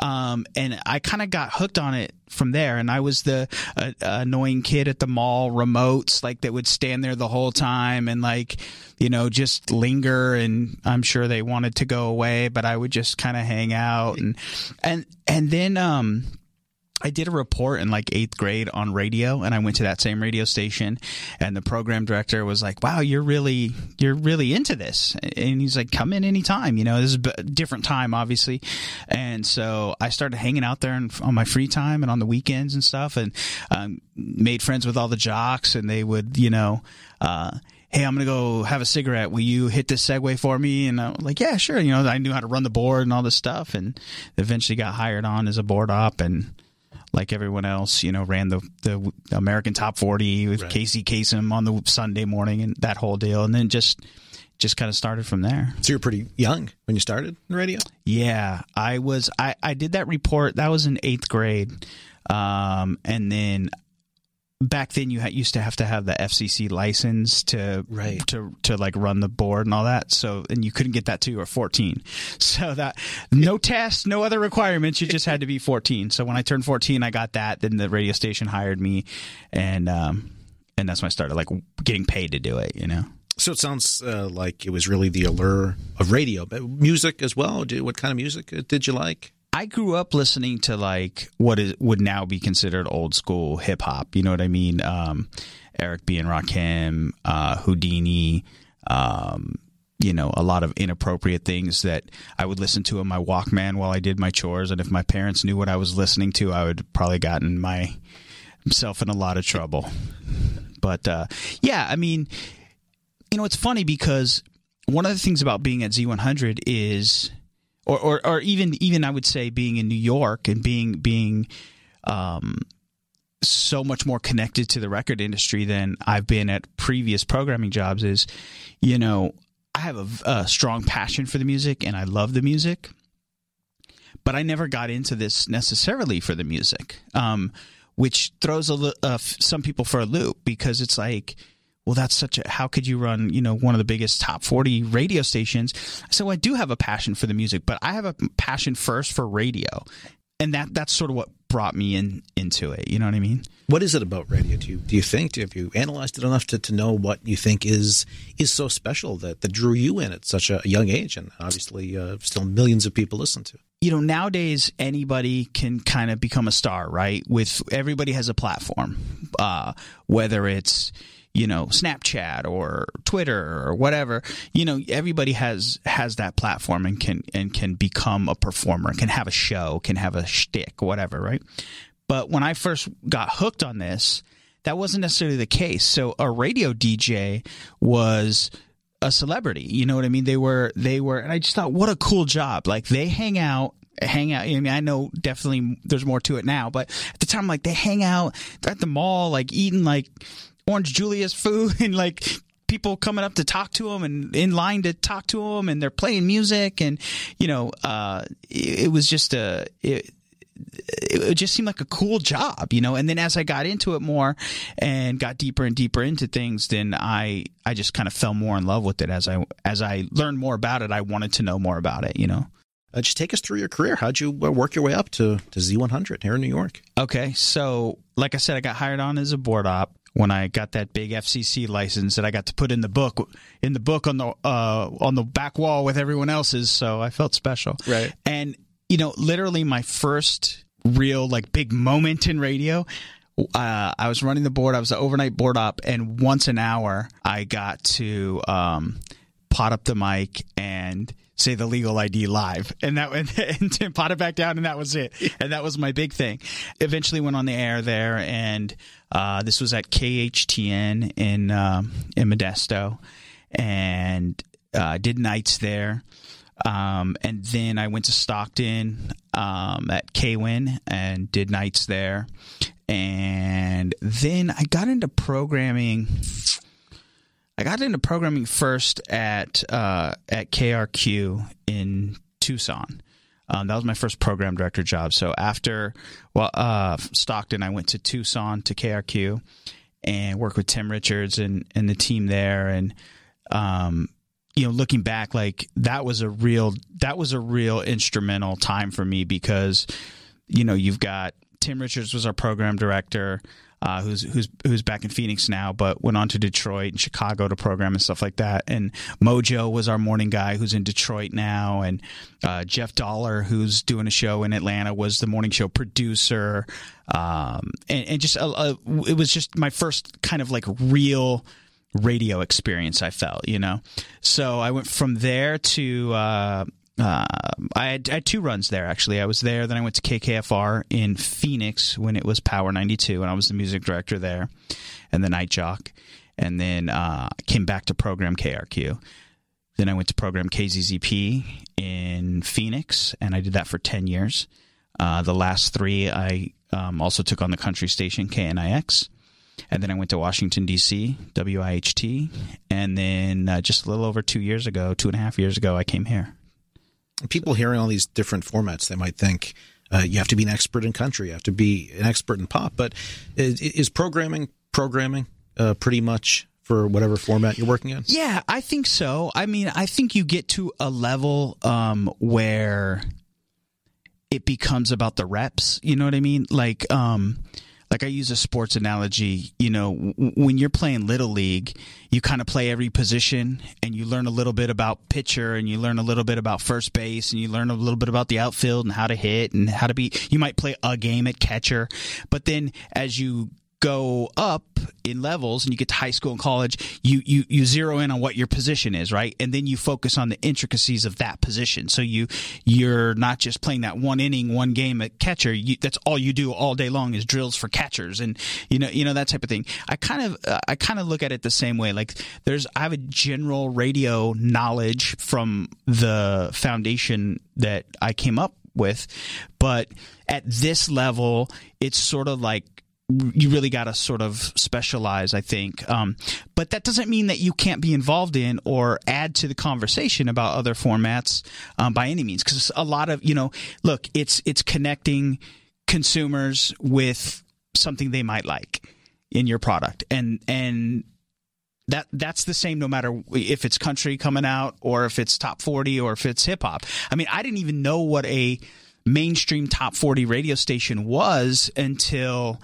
[0.00, 2.78] Um, and I kind of got hooked on it from there.
[2.78, 7.02] And I was the uh, annoying kid at the mall remotes, like that would stand
[7.02, 8.56] there the whole time and like,
[8.98, 10.34] you know, just linger.
[10.34, 13.72] And I'm sure they wanted to go away, but I would just kind of hang
[13.72, 14.36] out and,
[14.82, 16.24] and, and then, um,
[17.04, 20.00] I did a report in like eighth grade on radio, and I went to that
[20.00, 20.98] same radio station,
[21.38, 25.76] and the program director was like, "Wow, you're really you're really into this," and he's
[25.76, 28.62] like, "Come in anytime." You know, this is a different time, obviously,
[29.06, 32.72] and so I started hanging out there on my free time and on the weekends
[32.72, 33.32] and stuff, and
[33.70, 36.82] um, made friends with all the jocks, and they would, you know.
[37.20, 37.58] Uh,
[37.90, 39.30] hey, I'm gonna go have a cigarette.
[39.30, 40.88] Will you hit this segue for me?
[40.88, 41.78] And I'm like, yeah, sure.
[41.78, 44.00] You know, I knew how to run the board and all this stuff, and
[44.38, 46.50] eventually got hired on as a board op and
[47.14, 50.70] like everyone else, you know, ran the the American Top 40 with right.
[50.70, 54.00] Casey Kasem on the Sunday morning and that whole deal, and then just
[54.58, 55.72] just kind of started from there.
[55.80, 57.78] So you're pretty young when you started in radio.
[58.04, 59.30] Yeah, I was.
[59.38, 60.56] I I did that report.
[60.56, 61.86] That was in eighth grade,
[62.28, 63.70] um, and then
[64.60, 68.24] back then you used to have to have the FCC license to right.
[68.28, 70.12] to to like run the board and all that.
[70.12, 72.02] So and you couldn't get that till you were 14.
[72.38, 72.96] So that
[73.32, 75.00] no test, no other requirements.
[75.00, 76.10] You just had to be 14.
[76.10, 77.60] So when I turned 14, I got that.
[77.60, 79.04] Then the radio station hired me,
[79.52, 80.30] and um,
[80.78, 81.48] and that's when I started like
[81.82, 82.76] getting paid to do it.
[82.76, 83.04] You know.
[83.36, 87.36] So it sounds uh, like it was really the allure of radio, but music as
[87.36, 87.64] well.
[87.64, 89.32] Did, What kind of music uh, did you like?
[89.54, 93.82] I grew up listening to like what is would now be considered old school hip
[93.82, 94.16] hop.
[94.16, 94.82] You know what I mean?
[94.82, 95.28] Um,
[95.78, 98.42] Eric B and Rakim, uh, Whodini,
[98.88, 99.54] um,
[100.00, 103.76] you know, a lot of inappropriate things that I would listen to in my Walkman
[103.76, 104.72] while I did my chores.
[104.72, 109.02] And if my parents knew what I was listening to, I would probably gotten myself
[109.02, 109.88] in a lot of trouble.
[110.80, 111.26] But uh,
[111.62, 112.26] yeah, I mean,
[113.30, 114.42] you know, it's funny because
[114.86, 117.30] one of the things about being at Z100 is
[117.86, 121.46] or, or, or even even I would say being in New York and being being
[122.04, 122.58] um,
[123.42, 128.04] so much more connected to the record industry than I've been at previous programming jobs
[128.04, 128.26] is,
[128.80, 129.34] you know,
[129.74, 132.90] I have a, a strong passion for the music and I love the music,
[134.24, 137.52] but I never got into this necessarily for the music, um,
[137.96, 141.36] which throws a, uh, some people for a loop because it's like
[141.86, 144.42] well, that's such a, how could you run, you know, one of the biggest top
[144.42, 145.74] 40 radio stations?
[146.10, 149.12] So I do have a passion for the music, but I have a passion first
[149.12, 149.84] for radio.
[150.40, 152.90] And that, that's sort of what brought me in into it.
[152.90, 153.42] You know what I mean?
[153.66, 154.56] What is it about radio?
[154.56, 157.36] Do you, do you think, have you analyzed it enough to, to know what you
[157.36, 158.06] think is,
[158.38, 161.16] is so special that, that drew you in at such a young age?
[161.16, 166.10] And obviously, uh, still millions of people listen to you know nowadays anybody can kind
[166.10, 168.96] of become a star right with everybody has a platform
[169.38, 169.74] uh,
[170.06, 170.90] whether it's
[171.34, 176.98] you know Snapchat or Twitter or whatever you know everybody has has that platform and
[176.98, 181.20] can and can become a performer can have a show can have a shtick whatever
[181.20, 181.42] right?
[182.06, 184.22] But when I first got hooked on this
[184.62, 185.84] that wasn't necessarily the case.
[185.84, 187.46] So a radio DJ
[187.80, 188.50] was
[189.02, 190.24] a celebrity you know what I mean?
[190.24, 192.66] They were they were and I just thought what a cool job.
[192.66, 194.42] Like they hang out hang out.
[194.42, 197.62] I mean, I know definitely there's more to it now, but at the time, like
[197.62, 200.10] they hang out they're at the mall, like eating like
[200.66, 202.26] Orange Julius food and like
[202.66, 205.82] people coming up to talk to him and in line to talk to him and
[205.82, 206.98] they're playing music and
[207.38, 210.10] you know uh it, it was just a it,
[210.56, 212.94] it just seemed like a cool job, you know.
[212.94, 214.36] And then as I got into it more
[214.78, 218.56] and got deeper and deeper into things, then I I just kind of fell more
[218.56, 220.92] in love with it as I as I learned more about it.
[220.92, 222.46] I wanted to know more about it, you know.
[222.92, 223.96] Uh, just take us through your career.
[223.96, 226.80] How'd you uh, work your way up to, to Z100 here in New York?
[226.96, 230.48] Okay, so like I said, I got hired on as a board op when I
[230.48, 233.30] got that big FCC license that I got to put in the book
[233.62, 236.70] in the book on the uh, on the back wall with everyone else's.
[236.70, 238.12] So I felt special, Right.
[238.24, 238.56] And
[238.88, 242.86] you know, literally my first real like big moment in radio.
[243.36, 244.76] Uh, I was running the board.
[244.76, 249.00] I was an overnight board op, and once an hour, I got to um,
[249.50, 253.12] pot up the mic and say the legal ID live, and that
[253.60, 255.12] and, and pot it back down, and that was it.
[255.40, 256.40] And that was my big thing.
[256.80, 258.74] Eventually, went on the air there, and
[259.14, 262.98] uh, this was at KHTN in um, in Modesto,
[263.52, 264.42] and
[264.74, 266.02] uh, did nights there.
[266.64, 272.26] Um, and then I went to Stockton um, at KWIN and did nights there.
[272.88, 276.06] And then I got into programming.
[277.56, 283.00] I got into programming first at uh, at KRQ in Tucson.
[283.48, 285.12] Um, that was my first program director job.
[285.12, 285.94] So after
[286.34, 289.40] well uh, Stockton, I went to Tucson to KRQ
[290.02, 292.68] and worked with Tim Richards and, and the team there.
[292.68, 292.94] And
[293.50, 294.08] um,
[294.56, 298.90] you know, looking back, like that was a real that was a real instrumental time
[298.90, 299.86] for me because
[300.46, 303.40] you know you've got Tim Richards was our program director.
[303.84, 307.48] Uh, who's who's who's back in Phoenix now, but went on to Detroit and Chicago
[307.48, 308.64] to program and stuff like that.
[308.66, 308.92] And
[309.22, 312.00] Mojo was our morning guy, who's in Detroit now, and
[312.42, 316.64] uh, Jeff Dollar, who's doing a show in Atlanta, was the morning show producer.
[317.14, 318.70] Um, and, and just a, a,
[319.06, 321.44] it was just my first kind of like real
[321.92, 323.02] radio experience.
[323.02, 323.82] I felt, you know.
[324.22, 326.14] So I went from there to.
[326.98, 327.24] Uh,
[327.74, 329.20] I, had, I had two runs there actually.
[329.20, 333.20] I was there, then I went to KKFR in Phoenix when it was Power 92,
[333.20, 334.48] and I was the music director there
[335.10, 335.92] and the night jock.
[336.36, 339.00] And then uh, came back to program KRQ.
[339.76, 341.44] Then I went to program KZZP
[341.76, 344.46] in Phoenix, and I did that for 10 years.
[344.98, 349.08] Uh, the last three, I um, also took on the country station KNIX.
[349.70, 352.30] And then I went to Washington, D.C., WIHT.
[352.70, 355.56] And then uh, just a little over two years ago, two and a half years
[355.56, 356.34] ago, I came here.
[357.28, 359.54] People hearing all these different formats, they might think
[359.90, 362.38] uh, you have to be an expert in country, you have to be an expert
[362.40, 362.74] in pop.
[362.76, 362.94] But
[363.36, 368.02] is, is programming programming uh, pretty much for whatever format you're working in?
[368.06, 369.30] Yeah, I think so.
[369.34, 373.02] I mean, I think you get to a level um, where
[374.30, 375.78] it becomes about the reps.
[375.82, 376.46] You know what I mean?
[376.50, 377.38] Like, um,
[377.94, 379.52] like I use a sports analogy.
[379.56, 381.78] You know, when you're playing little league,
[382.10, 385.68] you kind of play every position, and you learn a little bit about pitcher, and
[385.68, 388.26] you learn a little bit about first base, and you learn a little bit about
[388.26, 390.10] the outfield and how to hit and how to be.
[390.28, 391.88] You might play a game at catcher,
[392.30, 393.50] but then as you
[393.84, 394.64] go up
[395.04, 398.10] in levels and you get to high school and college, you, you, you zero in
[398.10, 399.36] on what your position is, right?
[399.38, 401.90] And then you focus on the intricacies of that position.
[401.90, 402.26] So you,
[402.64, 405.52] you're not just playing that one inning, one game at catcher.
[405.52, 408.38] You, that's all you do all day long is drills for catchers and,
[408.70, 409.66] you know, you know, that type of thing.
[409.86, 411.92] I kind of, uh, I kind of look at it the same way.
[411.92, 418.54] Like there's, I have a general radio knowledge from the foundation that I came up
[418.74, 419.06] with,
[419.58, 419.88] but
[420.26, 422.64] at this level, it's sort of like
[423.10, 425.88] you really got to sort of specialize, I think.
[425.90, 426.16] Um,
[426.54, 430.28] but that doesn't mean that you can't be involved in or add to the conversation
[430.28, 431.42] about other formats
[431.78, 432.42] um, by any means.
[432.42, 433.50] Because a lot of you know,
[433.82, 435.38] look, it's it's connecting
[435.86, 437.42] consumers with
[437.74, 438.88] something they might like
[439.30, 441.04] in your product, and and
[441.88, 445.60] that that's the same no matter if it's country coming out or if it's top
[445.60, 446.84] 40 or if it's hip hop.
[447.10, 448.58] I mean, I didn't even know what a
[449.04, 452.58] mainstream top 40 radio station was until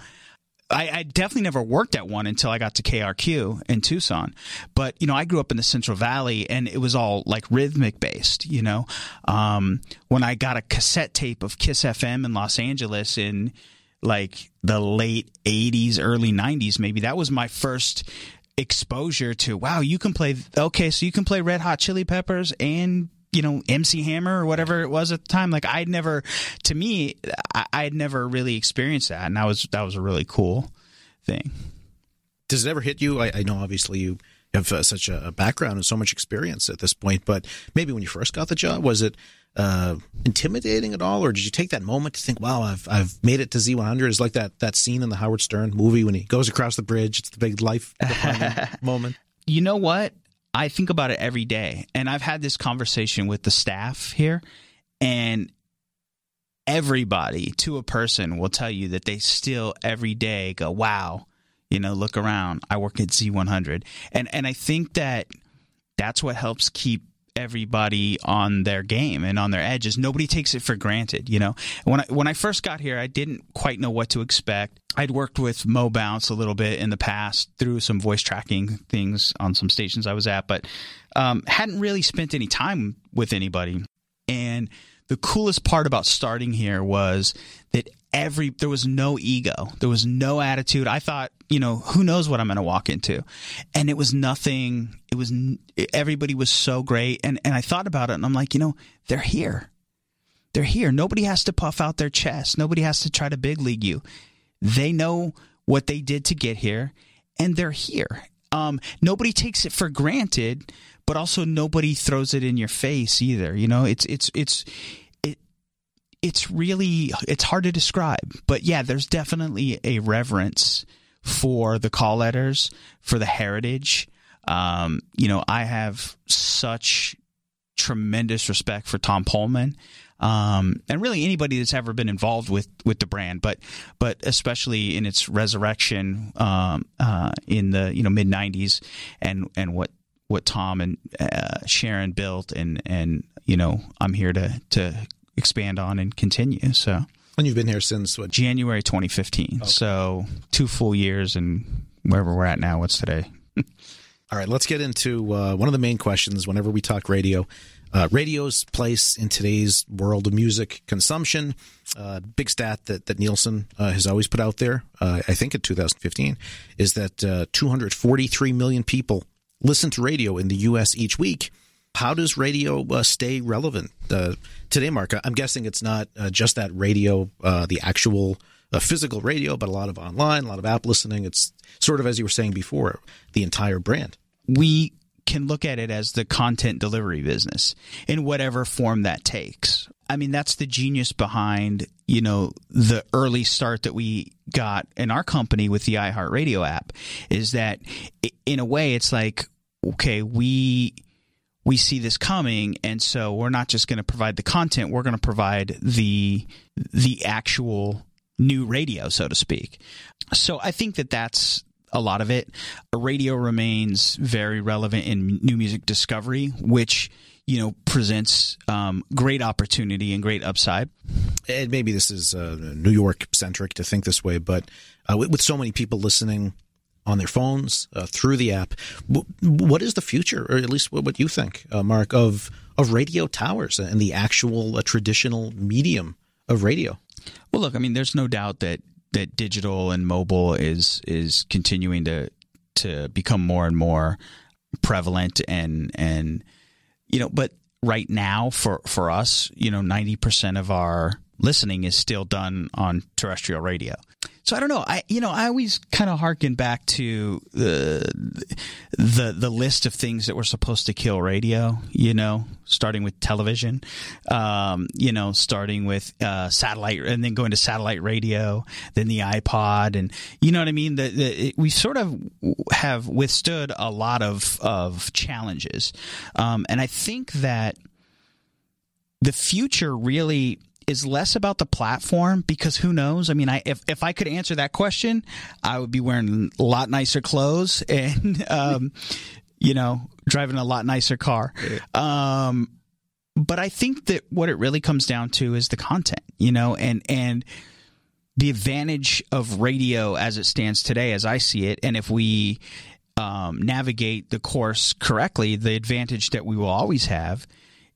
[0.71, 4.33] I, I, definitely never worked at one until I got to KRQ in Tucson.
[4.75, 7.45] But, you know, I grew up in the Central Valley and it was all like
[7.49, 8.85] rhythmic based, you know.
[9.27, 13.53] Um, when I got a cassette tape of Kiss FM in Los Angeles in
[14.01, 18.09] like the late 80s, early 90s, maybe that was my first
[18.57, 22.53] exposure to, wow, you can play, okay, so you can play Red Hot Chili Peppers
[22.59, 25.51] and you know MC Hammer or whatever it was at the time.
[25.51, 26.23] Like I'd never,
[26.63, 27.15] to me,
[27.73, 30.71] I, would never really experienced that, and that was that was a really cool
[31.25, 31.51] thing.
[32.47, 33.21] Does it ever hit you?
[33.21, 34.17] I, I know obviously you
[34.53, 37.23] have uh, such a, background and so much experience at this point.
[37.25, 39.15] But maybe when you first got the job, was it
[39.55, 43.23] uh, intimidating at all, or did you take that moment to think, "Wow, I've I've
[43.23, 44.07] made it to Z100"?
[44.07, 46.83] It's like that that scene in the Howard Stern movie when he goes across the
[46.83, 47.19] bridge.
[47.19, 47.93] It's the big life
[48.81, 49.15] moment.
[49.47, 50.13] You know what?
[50.53, 54.41] I think about it every day, and I've had this conversation with the staff here,
[54.99, 55.51] and
[56.67, 61.27] everybody to a person will tell you that they still every day go, "Wow."
[61.69, 62.63] You know, look around.
[62.69, 65.27] I work at Z100, and and I think that
[65.97, 67.03] that's what helps keep
[67.35, 69.97] everybody on their game and on their edges.
[69.97, 71.55] Nobody takes it for granted, you know.
[71.83, 74.79] When I when I first got here, I didn't quite know what to expect.
[74.95, 78.77] I'd worked with Mo Bounce a little bit in the past through some voice tracking
[78.89, 80.65] things on some stations I was at, but
[81.15, 83.83] um, hadn't really spent any time with anybody.
[84.27, 84.69] And
[85.07, 87.33] the coolest part about starting here was
[87.71, 89.67] that every there was no ego.
[89.79, 90.87] There was no attitude.
[90.87, 93.23] I thought you know who knows what i'm going to walk into.
[93.73, 95.33] And it was nothing it was
[95.93, 97.21] everybody was so great.
[97.23, 98.75] And and i thought about it and i'm like you know
[99.07, 99.69] they're here.
[100.53, 100.91] They're here.
[100.91, 102.57] Nobody has to puff out their chest.
[102.57, 104.01] Nobody has to try to big league you.
[104.61, 105.33] They know
[105.65, 106.91] what they did to get here
[107.39, 108.23] and they're here.
[108.51, 110.73] Um, nobody takes it for granted
[111.11, 113.53] but also nobody throws it in your face either.
[113.53, 114.63] You know it's it's it's
[116.21, 120.85] it's really it's hard to describe but yeah there's definitely a reverence
[121.23, 124.07] for the call letters for the heritage
[124.47, 127.15] um, you know i have such
[127.77, 129.75] tremendous respect for tom Poleman.
[130.19, 133.59] um, and really anybody that's ever been involved with with the brand but
[133.97, 138.81] but especially in its resurrection um, uh, in the you know mid 90s
[139.21, 139.89] and and what
[140.27, 144.95] what tom and uh, sharon built and and you know i'm here to to
[145.41, 146.73] expand on and continue.
[146.73, 147.01] So,
[147.37, 148.29] and you've been here since what?
[148.29, 149.59] January 2015.
[149.61, 149.65] Okay.
[149.65, 153.25] So two full years, and wherever we're at now, what's today?
[154.31, 157.47] All right, let's get into uh, one of the main questions whenever we talk radio.
[157.93, 161.55] Uh, radio's place in today's world of music consumption.
[161.97, 165.53] Uh, big stat that, that Nielsen uh, has always put out there, uh, I think
[165.53, 166.37] in 2015,
[166.77, 169.25] is that uh, 243 million people
[169.61, 170.95] listen to radio in the U.S.
[170.95, 171.51] each week.
[171.95, 174.33] How does radio uh, stay relevant uh,
[174.69, 175.13] today, Mark?
[175.23, 178.37] I'm guessing it's not uh, just that radio, uh, the actual
[178.73, 181.25] uh, physical radio, but a lot of online, a lot of app listening.
[181.25, 182.99] It's sort of, as you were saying before,
[183.33, 184.17] the entire brand.
[184.47, 184.93] We
[185.25, 187.75] can look at it as the content delivery business
[188.07, 189.87] in whatever form that takes.
[190.09, 195.11] I mean, that's the genius behind, you know, the early start that we got in
[195.11, 196.91] our company with the iHeartRadio app
[197.29, 197.79] is that
[198.45, 199.45] in a way it's like,
[199.85, 200.95] okay, we
[201.63, 205.03] we see this coming and so we're not just going to provide the content we're
[205.03, 206.45] going to provide the
[206.93, 208.05] the actual
[208.39, 209.79] new radio so to speak.
[210.33, 212.49] So i think that that's a lot of it.
[212.93, 217.11] A radio remains very relevant in new music discovery which
[217.47, 220.89] you know presents um, great opportunity and great upside.
[221.49, 224.69] And maybe this is uh, new york centric to think this way but
[225.11, 226.53] uh, with so many people listening
[227.05, 228.73] on their phones uh, through the app.
[229.41, 232.93] what is the future, or at least what, what you think, uh, Mark, of of
[232.93, 236.15] radio towers and the actual uh, traditional medium
[236.47, 236.97] of radio?
[237.51, 238.81] Well, look, I mean, there's no doubt that
[239.13, 242.29] that digital and mobile is is continuing to
[242.75, 244.17] to become more and more
[244.81, 246.43] prevalent and and
[247.07, 247.51] you know, but
[247.83, 252.69] right now for for us, you know, ninety percent of our listening is still done
[252.73, 253.95] on terrestrial radio.
[254.43, 254.83] So I don't know.
[254.85, 258.11] I you know I always kind of harken back to the
[258.97, 261.77] the the list of things that were supposed to kill radio.
[261.91, 263.81] You know, starting with television,
[264.29, 269.19] um, you know, starting with uh, satellite, and then going to satellite radio, then the
[269.19, 270.95] iPod, and you know what I mean.
[270.95, 272.19] The, the, we sort of
[272.71, 275.93] have withstood a lot of of challenges,
[276.35, 277.77] um, and I think that
[279.21, 283.29] the future really is less about the platform because who knows?
[283.29, 285.25] I mean, I if, if I could answer that question,
[285.63, 288.91] I would be wearing a lot nicer clothes and um,
[289.59, 291.53] you know, driving a lot nicer car.
[291.93, 292.69] Um,
[293.35, 296.75] but I think that what it really comes down to is the content, you know,
[296.75, 297.45] and and
[298.37, 302.59] the advantage of radio as it stands today, as I see it, and if we
[303.17, 307.45] um, navigate the course correctly, the advantage that we will always have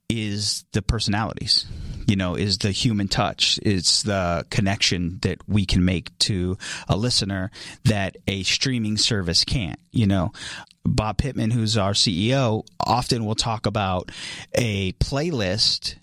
[0.08, 1.66] is the personalities
[2.06, 3.60] you know is the human touch.
[3.62, 7.51] It's the connection that we can make to a listener
[7.86, 10.32] that a streaming service can't you know.
[10.88, 14.12] Bob pittman who's our ceo often will talk about
[14.53, 15.95] a playlist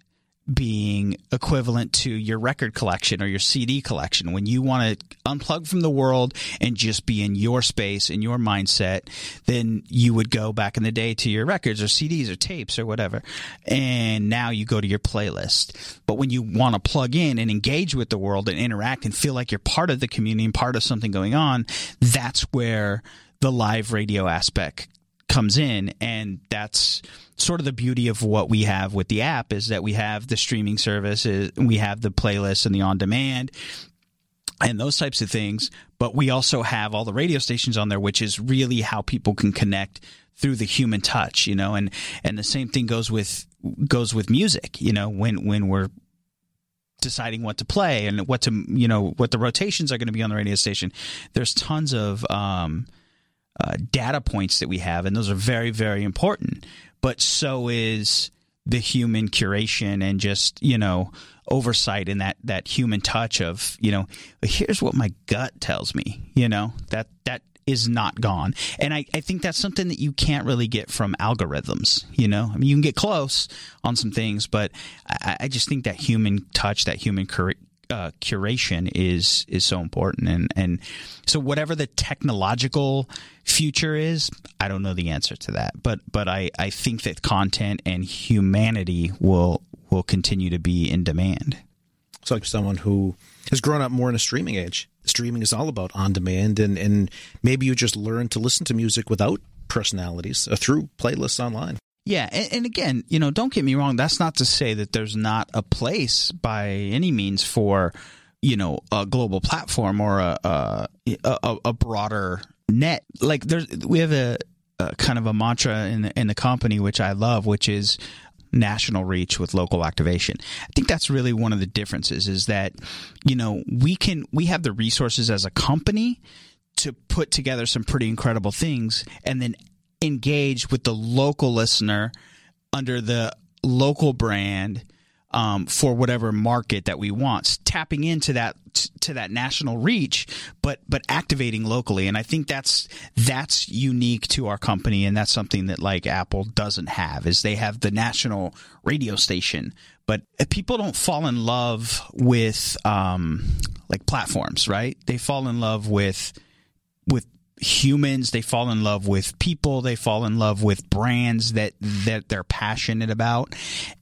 [0.53, 4.33] being equivalent to your record collection or your CD collection.
[4.33, 8.23] When you want to unplug from the world and just be in your space, in
[8.23, 9.09] your mindset,
[9.47, 12.79] then you would go back in the day to your records or CDs or tapes
[12.79, 13.23] or whatever.
[13.67, 15.99] And now you go to your playlist.
[16.07, 19.15] But when you want to plug in and engage with the world and interact and
[19.15, 21.67] feel like you're part of the community and part of something going on,
[22.01, 23.03] that's where
[23.41, 24.89] the live radio aspect
[25.33, 27.01] comes in and that's
[27.37, 30.27] sort of the beauty of what we have with the app is that we have
[30.29, 33.51] the streaming services we have the playlist and the on demand
[34.61, 37.99] and those types of things but we also have all the radio stations on there
[37.99, 40.05] which is really how people can connect
[40.37, 41.91] through the human touch you know and
[42.23, 43.47] and the same thing goes with
[43.89, 45.89] goes with music you know when when we're
[47.01, 50.13] deciding what to play and what to you know what the rotations are going to
[50.13, 50.93] be on the radio station.
[51.33, 52.87] There's tons of um
[53.61, 56.67] uh, data points that we have, and those are very, very important.
[57.01, 58.31] But so is
[58.67, 61.11] the human curation and just you know
[61.49, 64.07] oversight and that that human touch of you know
[64.43, 69.05] here's what my gut tells me you know that that is not gone and I,
[69.15, 72.69] I think that's something that you can't really get from algorithms you know i mean
[72.69, 73.49] you can get close
[73.85, 74.71] on some things but
[75.09, 77.55] i, I just think that human touch that human cur-
[77.93, 80.29] uh, curation is is so important.
[80.29, 80.81] And and
[81.27, 83.09] so whatever the technological
[83.45, 84.31] future is
[84.61, 85.81] i don't know the answer to that.
[85.81, 91.05] But but i i think that content and humanity will will continue to be in
[91.05, 91.59] demand.
[92.25, 93.17] So like someone who
[93.51, 94.89] has grown up more in a streaming age.
[95.05, 97.11] Streaming is all about on demand and and
[97.43, 102.29] maybe you just learn to listen to music without personalities uh, through playlists online yeah,
[102.33, 103.97] and, and, again, you know, don't get me wrong.
[103.97, 107.93] That's not to say that there's not a place by any means for,
[108.41, 110.89] you know, a global platform or a a,
[111.25, 113.05] a, a broader net.
[113.21, 114.39] Like there's, we have a,
[114.81, 117.99] a, kind of a mantra in in the company which I love, which is
[118.53, 120.37] national reach with local activation.
[120.63, 122.73] I think that's really one of the differences is that,
[123.25, 126.21] you know, we can we have the resources as a company
[126.79, 129.55] to put together some pretty incredible things and then
[130.03, 132.13] engage with the local listener
[132.73, 133.33] under the
[133.63, 134.85] local brand
[135.31, 138.57] um, for whatever market that we want, tapping into that
[139.01, 140.27] to that national reach,
[140.61, 142.09] but but activating locally.
[142.09, 146.45] And I think that's that's unique to our company, and that's something that like Apple
[146.45, 147.27] doesn't have.
[147.27, 149.75] Is they have the national radio station,
[150.07, 153.45] but people don't fall in love with um,
[153.89, 154.97] like platforms, right?
[155.07, 156.33] They fall in love with
[157.07, 157.27] with
[157.63, 162.29] humans they fall in love with people they fall in love with brands that that
[162.29, 163.55] they're passionate about.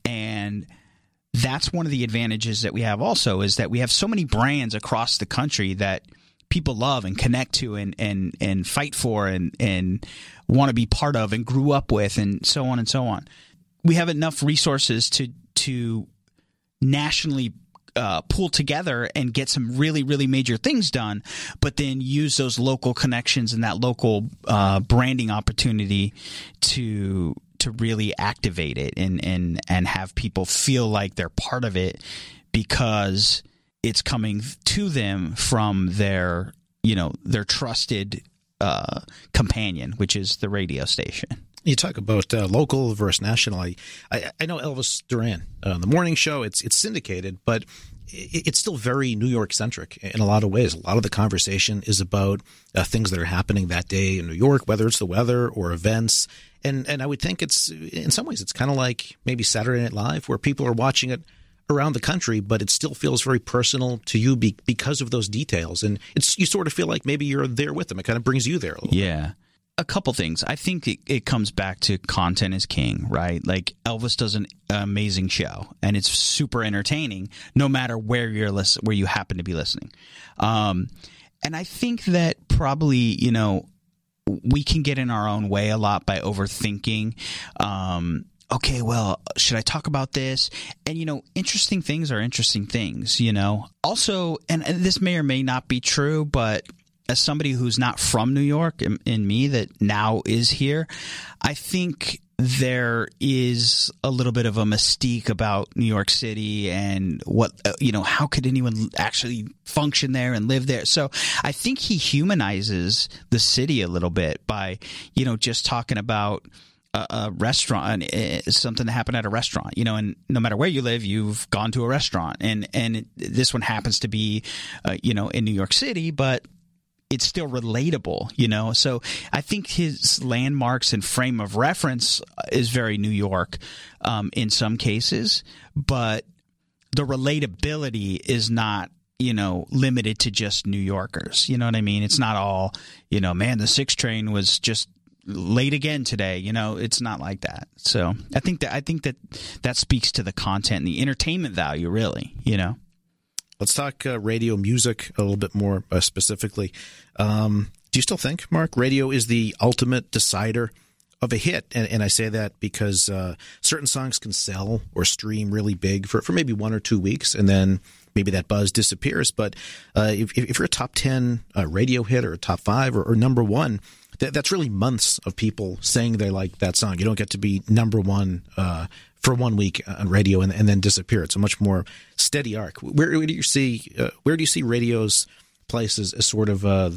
[0.05, 0.67] And
[1.35, 4.25] that's one of the advantages that we have also is that we have so many
[4.25, 6.03] brands across the country that
[6.49, 10.07] people love and connect to and and and fight for and and
[10.49, 13.29] want to be part of and grew up with and so on and so on.
[13.85, 16.09] We have enough resources to to
[16.81, 17.53] nationally
[17.97, 21.23] uh, pull together and get some really really major things done
[21.61, 26.13] but then use those local connections and that local uh, branding opportunity
[26.61, 31.77] to to really activate it and and and have people feel like they're part of
[31.77, 32.03] it
[32.53, 33.43] because
[33.83, 38.23] it's coming to them from their you know their trusted
[38.61, 39.01] uh,
[39.33, 43.61] companion which is the radio station you talk about uh, local versus national.
[43.61, 43.77] I,
[44.11, 46.43] I, I know Elvis Duran uh, the morning show.
[46.43, 47.65] It's it's syndicated, but
[48.09, 50.75] it, it's still very New York centric in a lot of ways.
[50.75, 52.41] A lot of the conversation is about
[52.75, 55.73] uh, things that are happening that day in New York, whether it's the weather or
[55.73, 56.29] events.
[56.65, 59.83] And and I would think it's in some ways it's kind of like maybe Saturday
[59.83, 61.23] Night Live, where people are watching it
[61.71, 65.29] around the country, but it still feels very personal to you be, because of those
[65.29, 65.83] details.
[65.83, 68.01] And it's you sort of feel like maybe you're there with them.
[68.01, 68.99] It kind of brings you there a little.
[68.99, 69.27] Yeah.
[69.27, 69.35] Bit
[69.81, 70.45] a couple things.
[70.45, 73.45] I think it, it, comes back to content is king, right?
[73.45, 78.83] Like Elvis does an amazing show, and it's super entertaining, no matter where you're listen,
[78.85, 79.91] where you happen to be listening.
[80.39, 80.89] Um,
[81.43, 83.67] and I think that probably you know
[84.45, 87.15] we can get in our own way a lot by overthinking.
[87.59, 90.51] Um, okay, well, should I talk about this?
[90.87, 93.67] And, you know, interesting things are interesting things, you know.
[93.83, 96.65] Also, and, and, this may or may not be true, but
[97.11, 100.87] as somebody who's not from New York in, in me that now is here,
[101.43, 107.21] I think there is a little bit of a mystique about New York City and
[107.27, 110.87] what uh, you know how could anyone actually function there and live there?
[110.87, 111.11] So
[111.43, 114.79] I think he humanizes the city a little bit by
[115.15, 116.47] you know just talking about
[116.95, 120.69] a, restaurant uh, something that happened at a restaurant you know and no matter where
[120.69, 122.37] you live you've gone to a restaurant.
[122.41, 124.45] And and this one happens to be
[124.85, 126.47] uh, you know in New York City but
[127.11, 128.73] it's still relatable, you know.
[128.73, 129.03] So
[129.33, 133.59] I think his landmarks and frame of reference is very New York
[134.01, 135.43] um, in some cases,
[135.75, 136.25] but
[136.97, 141.49] the relatability is not you know limited to just New Yorkers.
[141.49, 142.03] You know what I mean?
[142.03, 142.73] It's not all
[143.11, 143.35] you know.
[143.35, 144.89] Man, the six train was just
[145.27, 146.39] late again today.
[146.39, 147.69] You know, it's not like that.
[147.77, 149.17] So I think that I think that
[149.63, 152.35] that speaks to the content and the entertainment value, really.
[152.45, 152.77] You know.
[153.61, 156.73] Let's talk uh, radio music a little bit more uh, specifically.
[157.17, 160.73] Um, do you still think, Mark, radio is the ultimate decider
[161.21, 161.67] of a hit?
[161.75, 166.09] And, and I say that because uh, certain songs can sell or stream really big
[166.09, 167.81] for, for maybe one or two weeks, and then
[168.15, 169.31] maybe that buzz disappears.
[169.31, 169.57] But
[169.95, 173.03] uh, if, if you're a top 10 uh, radio hit or a top five or,
[173.03, 173.83] or number one,
[174.21, 176.99] that, that's really months of people saying they like that song.
[176.99, 178.87] You don't get to be number one uh,
[179.21, 181.23] for one week on radio and, and, then disappear.
[181.23, 181.85] It's a much more
[182.17, 182.79] steady arc.
[182.79, 185.27] Where, where do you see uh, where do you see radio's
[185.69, 186.91] place as, sort of uh,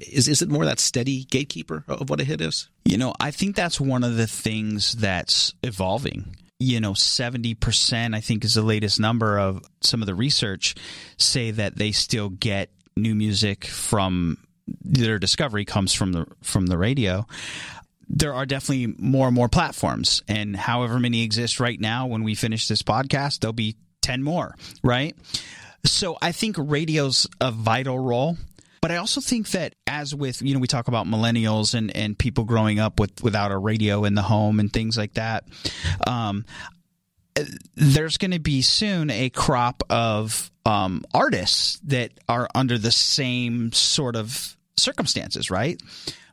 [0.00, 2.68] is is it more that steady gatekeeper of what a hit is?
[2.84, 6.36] You know, I think that's one of the things that's evolving.
[6.58, 10.76] You know, 70%, I think, is the latest number of some of the research
[11.16, 14.38] say that they still get new music from
[14.84, 17.26] their discovery comes from the from the radio
[18.12, 20.22] there are definitely more and more platforms.
[20.28, 24.54] And however many exist right now when we finish this podcast there'll be 10 more
[24.82, 25.16] right?
[25.84, 28.36] So i think radio's a vital role.
[28.80, 32.18] But I also think that as with you know we talk about millennials and and
[32.18, 35.44] people growing up with without a radio in the home and things like that,
[36.04, 36.44] um,
[37.76, 43.72] there's going to be soon a crop of um, artists that are under the same
[43.72, 45.80] sort of circumstances, right?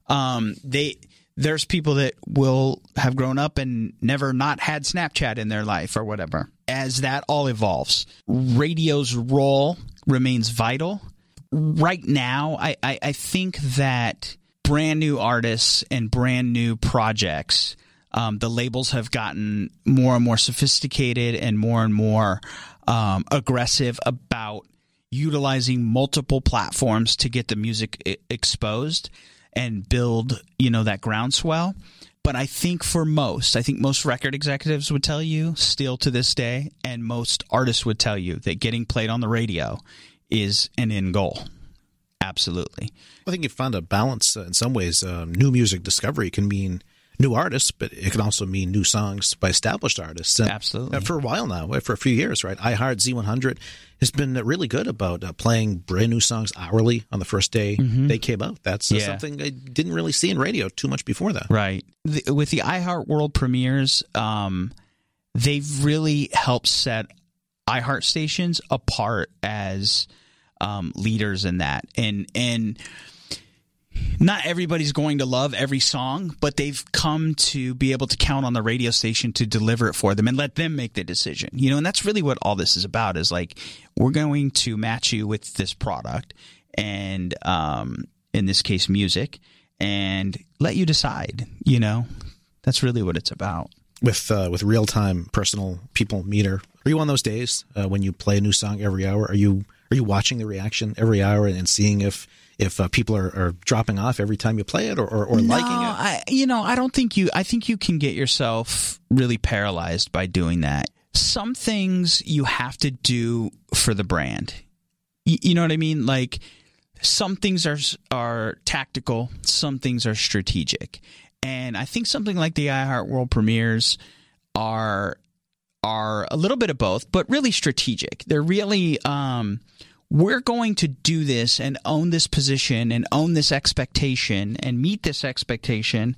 [0.08, 0.96] Um, they
[1.42, 5.96] there's people that will have grown up and never not had Snapchat in their life
[5.96, 6.50] or whatever.
[6.68, 11.02] As that all evolves, radio's role remains vital
[11.52, 17.76] right now, I, I, I think that brand new artists and brand new projects,
[18.12, 22.42] um, the labels have gotten more and more sophisticated and more and more
[22.88, 24.66] um, aggressive about
[25.12, 29.10] utilizing multiple platforms to get the music I- exposed
[29.54, 31.76] and build, you know, that groundswell.
[32.24, 36.12] But I think for most, I think most record executives would tell you still to
[36.12, 39.80] this day, and most artists would tell you that getting played on the radio
[40.30, 41.40] is an end goal.
[42.22, 42.92] Absolutely.
[43.26, 45.04] I think you found a balance uh, in some ways.
[45.04, 46.84] Um, new music discovery can mean
[47.20, 50.40] new artists, but it can also mean new songs by established artists.
[50.40, 50.98] And, Absolutely.
[50.98, 52.58] Uh, for a while now, for a few years, right?
[52.58, 53.58] iHeart Z100
[54.00, 57.76] has been really good about uh, playing brand new songs hourly on the first day
[57.76, 58.08] mm-hmm.
[58.08, 58.64] they came out.
[58.64, 59.06] That's uh, yeah.
[59.06, 61.48] something I didn't really see in radio too much before that.
[61.50, 61.84] Right.
[62.06, 64.72] The, with the iHeart World premieres, um,
[65.36, 67.08] they've really helped set
[67.68, 70.08] iHeart stations apart as
[70.62, 72.78] um, leaders in that, and and
[74.20, 78.46] not everybody's going to love every song, but they've come to be able to count
[78.46, 81.50] on the radio station to deliver it for them and let them make the decision.
[81.54, 83.58] You know, and that's really what all this is about is like
[83.98, 86.34] we're going to match you with this product
[86.74, 89.40] and um, in this case music
[89.80, 92.06] and let you decide, you know.
[92.64, 93.72] That's really what it's about
[94.02, 96.62] with uh, with real time personal people meter.
[96.86, 99.26] Are you on those days uh, when you play a new song every hour?
[99.26, 102.28] Are you are you watching the reaction every hour and seeing if
[102.60, 105.38] if uh, people are, are, dropping off every time you play it or, or, or
[105.38, 105.72] no, liking it?
[105.72, 107.30] I, you know, I don't think you.
[107.34, 110.90] I think you can get yourself really paralyzed by doing that.
[111.14, 114.54] Some things you have to do for the brand.
[115.26, 116.06] You, you know what I mean?
[116.06, 116.40] Like
[117.02, 117.78] some things are
[118.12, 121.00] are tactical, some things are strategic,
[121.42, 123.98] and I think something like the iHeart World premieres
[124.54, 125.18] are
[125.82, 128.24] are a little bit of both, but really strategic.
[128.28, 129.62] They're really um,
[130.10, 135.04] we're going to do this and own this position and own this expectation and meet
[135.04, 136.16] this expectation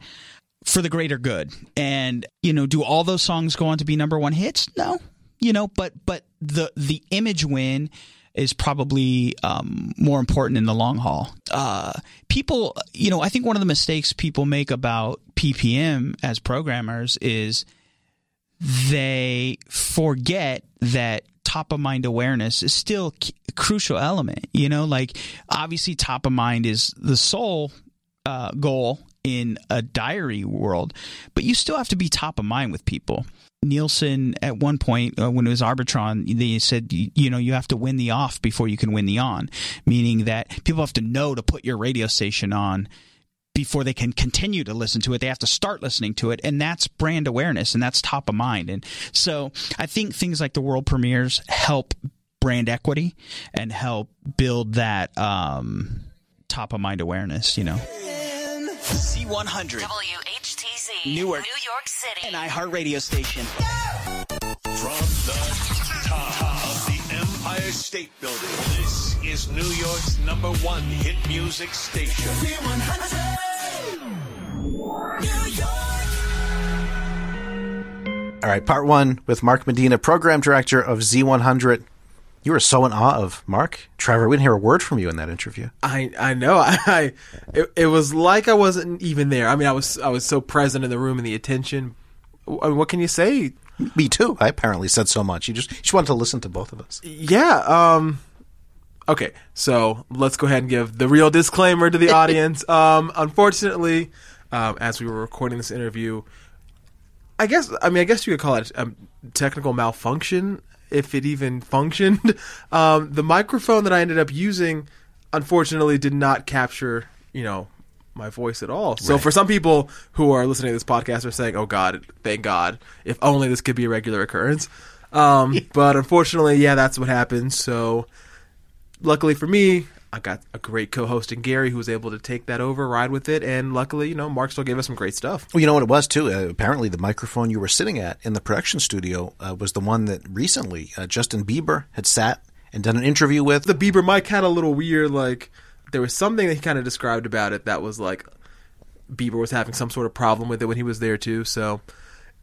[0.64, 1.54] for the greater good.
[1.76, 4.68] And you know, do all those songs go on to be number one hits?
[4.78, 5.00] No,
[5.40, 7.90] you know, but but the the image win
[8.34, 11.36] is probably um, more important in the long haul.
[11.52, 11.92] Uh,
[12.30, 17.18] people, you know, I think one of the mistakes people make about PPM as programmers
[17.18, 17.66] is
[18.62, 23.14] they forget that top of mind awareness is still
[23.50, 24.48] a crucial element.
[24.54, 25.18] You know, like
[25.50, 27.72] obviously top of mind is the sole
[28.26, 30.94] uh, goal in a diary world,
[31.36, 33.26] but you still have to be top of mind with people.
[33.64, 37.54] Nielsen at one point uh, when it was Arbitron, they said you, you know you
[37.54, 39.50] have to win the off before you can win the on,
[39.86, 42.88] meaning that people have to know to put your radio station on
[43.54, 45.20] before they can continue to listen to it.
[45.20, 48.36] They have to start listening to it, and that's brand awareness, and that's top of
[48.36, 48.70] mind.
[48.70, 51.94] And so I think things like the world premieres help
[52.40, 53.16] brand equity
[53.54, 56.02] and help build that um,
[56.48, 57.58] top of mind awareness.
[57.58, 57.76] You know,
[58.82, 63.46] Z100 WHTZ Newark, New York City, an iHeart radio station.
[64.64, 66.61] From the top.
[67.72, 68.50] Empire State Building.
[68.76, 72.30] This is New York's number one hit music station.
[78.44, 81.86] All right, part one with Mark Medina, program director of Z100.
[82.44, 83.90] You were so in awe of Mark.
[83.98, 85.70] Trevor, we didn't hear a word from you in that interview.
[85.82, 86.58] I I know.
[86.66, 87.14] I, I
[87.54, 89.48] it, it was like I wasn't even there.
[89.48, 91.96] I mean, I was I was so present in the room and the attention.
[92.50, 93.54] I mean, what can you say?
[93.96, 94.38] Me too.
[94.40, 95.48] I apparently said so much.
[95.48, 97.02] You just you just wanted to listen to both of us.
[97.04, 97.60] Yeah.
[97.66, 98.20] Um.
[99.10, 102.68] Okay, so let's go ahead and give the real disclaimer to the audience.
[102.70, 103.12] um.
[103.16, 104.12] Unfortunately,
[104.52, 106.22] um, as we were recording this interview,
[107.40, 108.92] I guess I mean I guess you could call it a
[109.34, 110.62] technical malfunction
[110.92, 112.38] if it even functioned.
[112.72, 114.88] Um, the microphone that I ended up using,
[115.34, 117.68] unfortunately, did not capture you know
[118.14, 118.98] my voice at all.
[118.98, 119.24] So Right.
[119.24, 122.78] for some people who are listening to this podcast are saying, "Oh God, thank God!
[123.06, 124.68] If only this could be a regular occurrence."
[125.14, 127.54] Um, but unfortunately, yeah, that's what happened.
[127.54, 128.08] So
[129.02, 132.46] luckily for me, I got a great co-host in Gary who was able to take
[132.48, 135.16] that over, ride with it, and luckily, you know, Mark still gave us some great
[135.16, 135.48] stuff.
[135.54, 136.28] Well, you know what it was too.
[136.32, 139.80] Uh, apparently, the microphone you were sitting at in the production studio uh, was the
[139.80, 142.44] one that recently uh, Justin Bieber had sat
[142.74, 143.64] and done an interview with.
[143.64, 145.50] The Bieber mic had a little weird, like
[145.92, 148.26] there was something that he kind of described about it that was like
[149.14, 151.44] Bieber was having some sort of problem with it when he was there too.
[151.44, 151.82] So,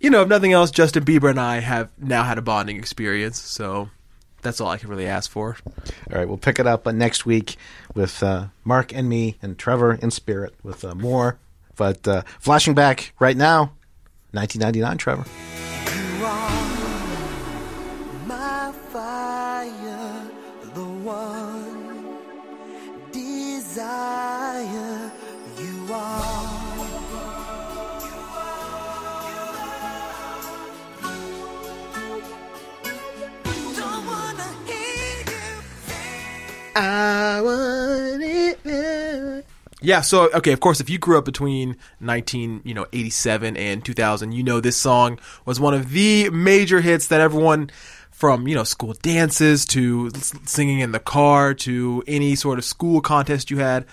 [0.00, 3.40] you know, if nothing else, Justin Bieber and I have now had a bonding experience.
[3.40, 3.88] So
[4.42, 5.56] that's all I can really ask for.
[5.66, 7.56] All right, we'll pick it up uh, next week
[7.94, 11.38] with uh, Mark and me and Trevor in spirit with uh, more.
[11.76, 13.72] But uh, flashing back right now,
[14.32, 15.24] 1999, Trevor.
[36.78, 38.64] I want it.
[38.64, 39.42] now.
[39.80, 43.84] Yeah, so okay, of course, if you grew up between 19, you know, 87 and
[43.84, 47.70] 2000, you know this song was one of the major hits that everyone
[48.10, 50.10] from, you know, school dances to
[50.44, 53.84] singing in the car to any sort of school contest you had.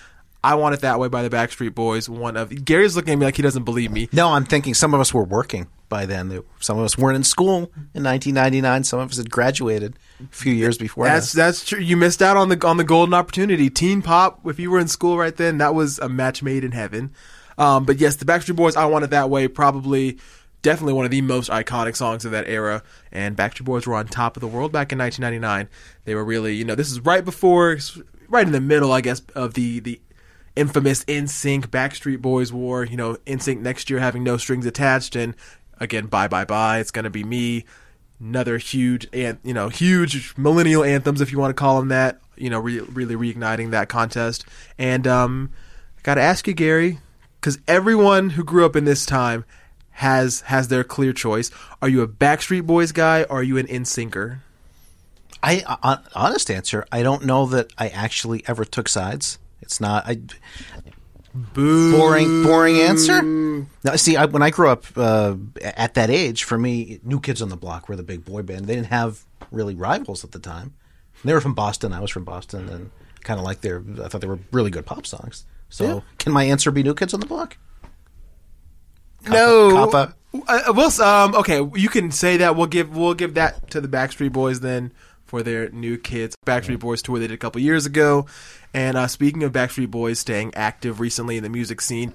[0.44, 3.26] I Want It That Way by the Backstreet Boys, one of Gary's looking at me
[3.26, 4.10] like he doesn't believe me.
[4.12, 6.42] No, I'm thinking some of us were working by then.
[6.60, 8.84] Some of us weren't in school in 1999.
[8.84, 11.46] Some of us had graduated a few years before That's that.
[11.46, 11.80] that's true.
[11.80, 13.70] You missed out on the on the golden opportunity.
[13.70, 14.46] Teen pop.
[14.46, 17.12] If you were in school right then, that was a match made in heaven.
[17.58, 18.76] Um, but yes, the Backstreet Boys.
[18.76, 19.48] I want it that way.
[19.48, 20.18] Probably,
[20.62, 22.84] definitely one of the most iconic songs of that era.
[23.12, 25.70] And Backstreet Boys were on top of the world back in 1999.
[26.06, 27.78] They were really, you know, this is right before,
[28.28, 30.02] right in the middle, I guess, of the the
[30.56, 32.84] infamous NSYNC Backstreet Boys war.
[32.86, 35.36] You know, NSYNC next year having no strings attached, and
[35.80, 36.80] again, bye bye bye.
[36.80, 37.66] It's gonna be me.
[38.20, 42.22] Another huge, and you know, huge millennial anthems, if you want to call them that.
[42.38, 44.46] You know, re- really reigniting that contest.
[44.78, 45.52] And um,
[46.04, 47.00] got to ask you, Gary,
[47.40, 49.46] because everyone who grew up in this time
[49.92, 51.52] has has their clear choice.
[51.82, 54.40] Are you a Backstreet Boys guy or are you an NSYNCer?
[55.42, 55.64] I
[56.16, 59.38] honest answer, I don't know that I actually ever took sides.
[59.62, 60.20] It's not I
[61.54, 63.22] boring boring answer.
[63.84, 67.42] Now, see, I, when I grew up uh, at that age, for me, New Kids
[67.42, 68.66] on the Block were the big boy band.
[68.66, 70.74] They didn't have really rivals at the time.
[71.24, 71.94] They were from Boston.
[71.94, 72.92] I was from Boston, and
[73.24, 73.84] kind of like their.
[74.04, 75.46] I thought they were really good pop songs.
[75.70, 76.00] So, Yeah.
[76.20, 77.58] can my answer be New Kids on the Block?
[79.28, 80.16] no, Kappa.
[80.48, 81.62] Uh, we'll um okay.
[81.76, 82.56] You can say that.
[82.56, 84.92] We'll give we'll give that to the Backstreet Boys then
[85.26, 88.26] for their new kids Backstreet Boys tour they did a couple years ago.
[88.74, 92.14] And uh, speaking of Backstreet Boys staying active recently in the music scene,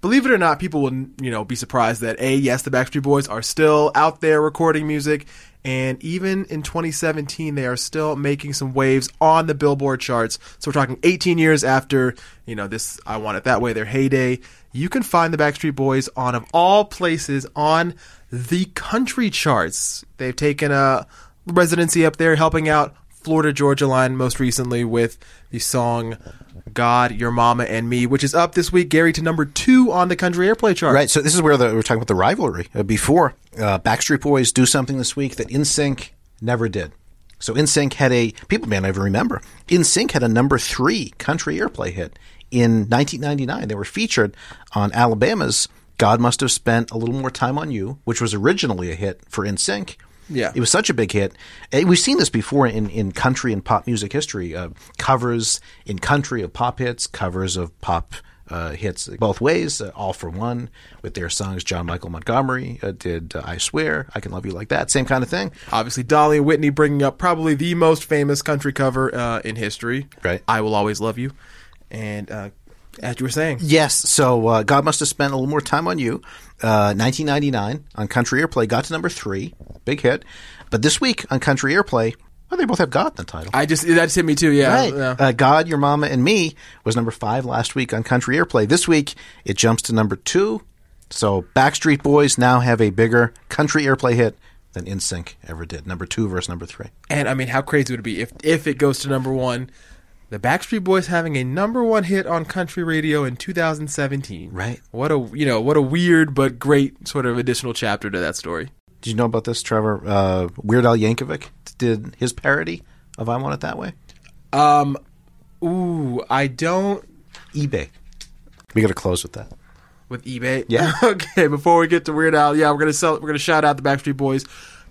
[0.00, 3.02] believe it or not, people will you know be surprised that a yes the Backstreet
[3.02, 5.26] Boys are still out there recording music,
[5.64, 10.38] and even in 2017 they are still making some waves on the Billboard charts.
[10.58, 12.14] So we're talking 18 years after
[12.46, 14.40] you know this I Want It That Way their heyday.
[14.72, 17.94] You can find the Backstreet Boys on of all places on
[18.30, 20.04] the country charts.
[20.18, 21.06] They've taken a
[21.52, 25.18] residency up there helping out Florida Georgia Line most recently with
[25.50, 26.16] the song
[26.72, 30.08] God, Your Mama and Me, which is up this week, Gary, to number two on
[30.08, 30.94] the country airplay chart.
[30.94, 31.10] Right.
[31.10, 32.68] So this is where the, we're talking about the rivalry.
[32.74, 36.92] Uh, before uh, Backstreet Boys do something this week that NSYNC never did.
[37.38, 39.42] So NSYNC had a people may not even remember.
[39.68, 42.18] NSYNC had a number three country airplay hit
[42.50, 43.68] in 1999.
[43.68, 44.36] They were featured
[44.74, 45.68] on Alabama's
[45.98, 49.20] "God Must Have Spent a Little More Time on You," which was originally a hit
[49.28, 49.96] for NSYNC.
[50.30, 50.52] Yeah.
[50.54, 51.32] It was such a big hit.
[51.72, 54.54] Eh, We've seen this before in, in country and pop music history.
[54.54, 58.14] Uh, covers in country of pop hits, covers of pop
[58.50, 59.80] uh, hits both ways.
[59.80, 60.70] Uh, All-4-One
[61.02, 61.62] with their songs.
[61.64, 64.90] John Michael Montgomery uh, did uh, I Swear, I Can Love You Like That.
[64.90, 65.52] Same kind of thing.
[65.70, 70.06] Obviously, Dolly and Whitney bringing up probably the most famous country cover uh, in history.
[70.24, 70.42] Right.
[70.48, 71.32] I Will Always Love You.
[71.90, 72.50] And uh,
[73.02, 73.94] as you were saying, Yes.
[73.94, 76.22] So uh, God must have spent a little more time on you.
[76.60, 79.54] Uh, 1999 on Country Airplay got to number three,
[79.84, 80.24] big hit.
[80.70, 82.14] But this week on Country Airplay,
[82.50, 83.50] well, they both have God in the title.
[83.54, 84.50] I just that just hit me too.
[84.50, 84.94] Yeah, right.
[84.94, 85.16] yeah.
[85.18, 86.54] Uh, God, Your Mama, and Me
[86.84, 88.66] was number five last week on Country Airplay.
[88.66, 90.62] This week it jumps to number two.
[91.10, 94.36] So Backstreet Boys now have a bigger Country Airplay hit
[94.72, 95.86] than NSYNC ever did.
[95.86, 96.88] Number two versus number three.
[97.08, 99.70] And I mean, how crazy would it be if if it goes to number one?
[100.30, 104.50] The Backstreet Boys having a number one hit on country radio in 2017.
[104.52, 104.80] Right.
[104.90, 108.36] What a you know what a weird but great sort of additional chapter to that
[108.36, 108.68] story.
[109.00, 110.02] Did you know about this, Trevor?
[110.06, 111.46] Uh, Weird Al Yankovic
[111.78, 112.82] did his parody
[113.16, 113.92] of "I Want It That Way."
[114.52, 114.98] Um,
[115.64, 117.02] ooh, I don't
[117.54, 117.88] eBay.
[118.74, 119.50] We got to close with that.
[120.10, 120.64] with eBay.
[120.68, 120.92] Yeah.
[121.02, 121.46] okay.
[121.46, 123.14] Before we get to Weird Al, yeah, we're gonna sell.
[123.14, 124.44] We're gonna shout out the Backstreet Boys.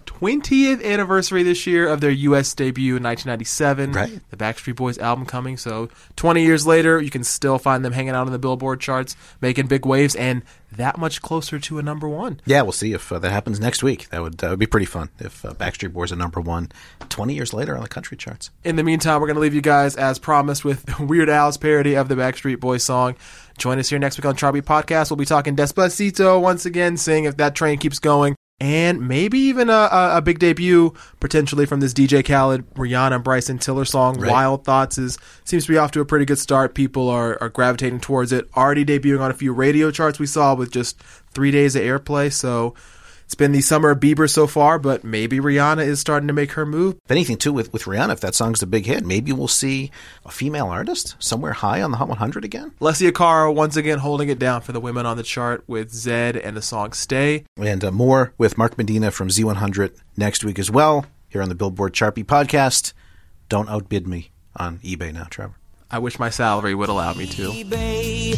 [0.07, 2.53] 20th anniversary this year of their U.S.
[2.55, 3.91] debut in 1997.
[3.91, 4.19] Right.
[4.31, 5.57] The Backstreet Boys album coming.
[5.57, 9.15] So 20 years later, you can still find them hanging out on the Billboard charts,
[9.41, 10.41] making big waves, and
[10.71, 12.39] that much closer to a number one.
[12.45, 14.09] Yeah, we'll see if uh, that happens next week.
[14.09, 16.71] That would that would be pretty fun if uh, Backstreet Boys are number one
[17.09, 18.49] 20 years later on the country charts.
[18.63, 21.95] In the meantime, we're going to leave you guys, as promised, with Weird Al's parody
[21.95, 23.15] of the Backstreet Boys song.
[23.57, 25.09] Join us here next week on Chart Beat Podcast.
[25.09, 28.35] We'll be talking Despacito once again, seeing if that train keeps going.
[28.59, 33.59] And maybe even a, a, big debut potentially from this DJ Khaled, Rihanna, and Bryson
[33.59, 34.19] Tiller song.
[34.19, 34.31] Right.
[34.31, 36.73] Wild Thoughts is seems to be off to a pretty good start.
[36.73, 38.49] People are, are gravitating towards it.
[38.57, 40.99] Already debuting on a few radio charts we saw with just
[41.33, 42.33] three days of airplay.
[42.33, 42.73] So
[43.27, 46.53] it's been the summer of Bieber so far, but maybe Rihanna is starting to make
[46.53, 46.95] her move.
[47.03, 49.91] If anything, too, with, with Rihanna, if that song's a big hit, maybe we'll see
[50.23, 52.71] a female artist somewhere high on the Hot 100 again.
[52.79, 56.39] Alessia Cara once again holding it down for the women on the chart with Zedd
[56.41, 57.43] and the song Stay.
[57.57, 61.55] And uh, more with Mark Medina from Z100 next week as well, here on the
[61.55, 62.93] Billboard Chart Beat podcast.
[63.49, 65.55] Don't outbid me on eBay now, Trevor.
[65.91, 67.49] I wish my salary would allow me to.
[67.49, 68.37] eBay.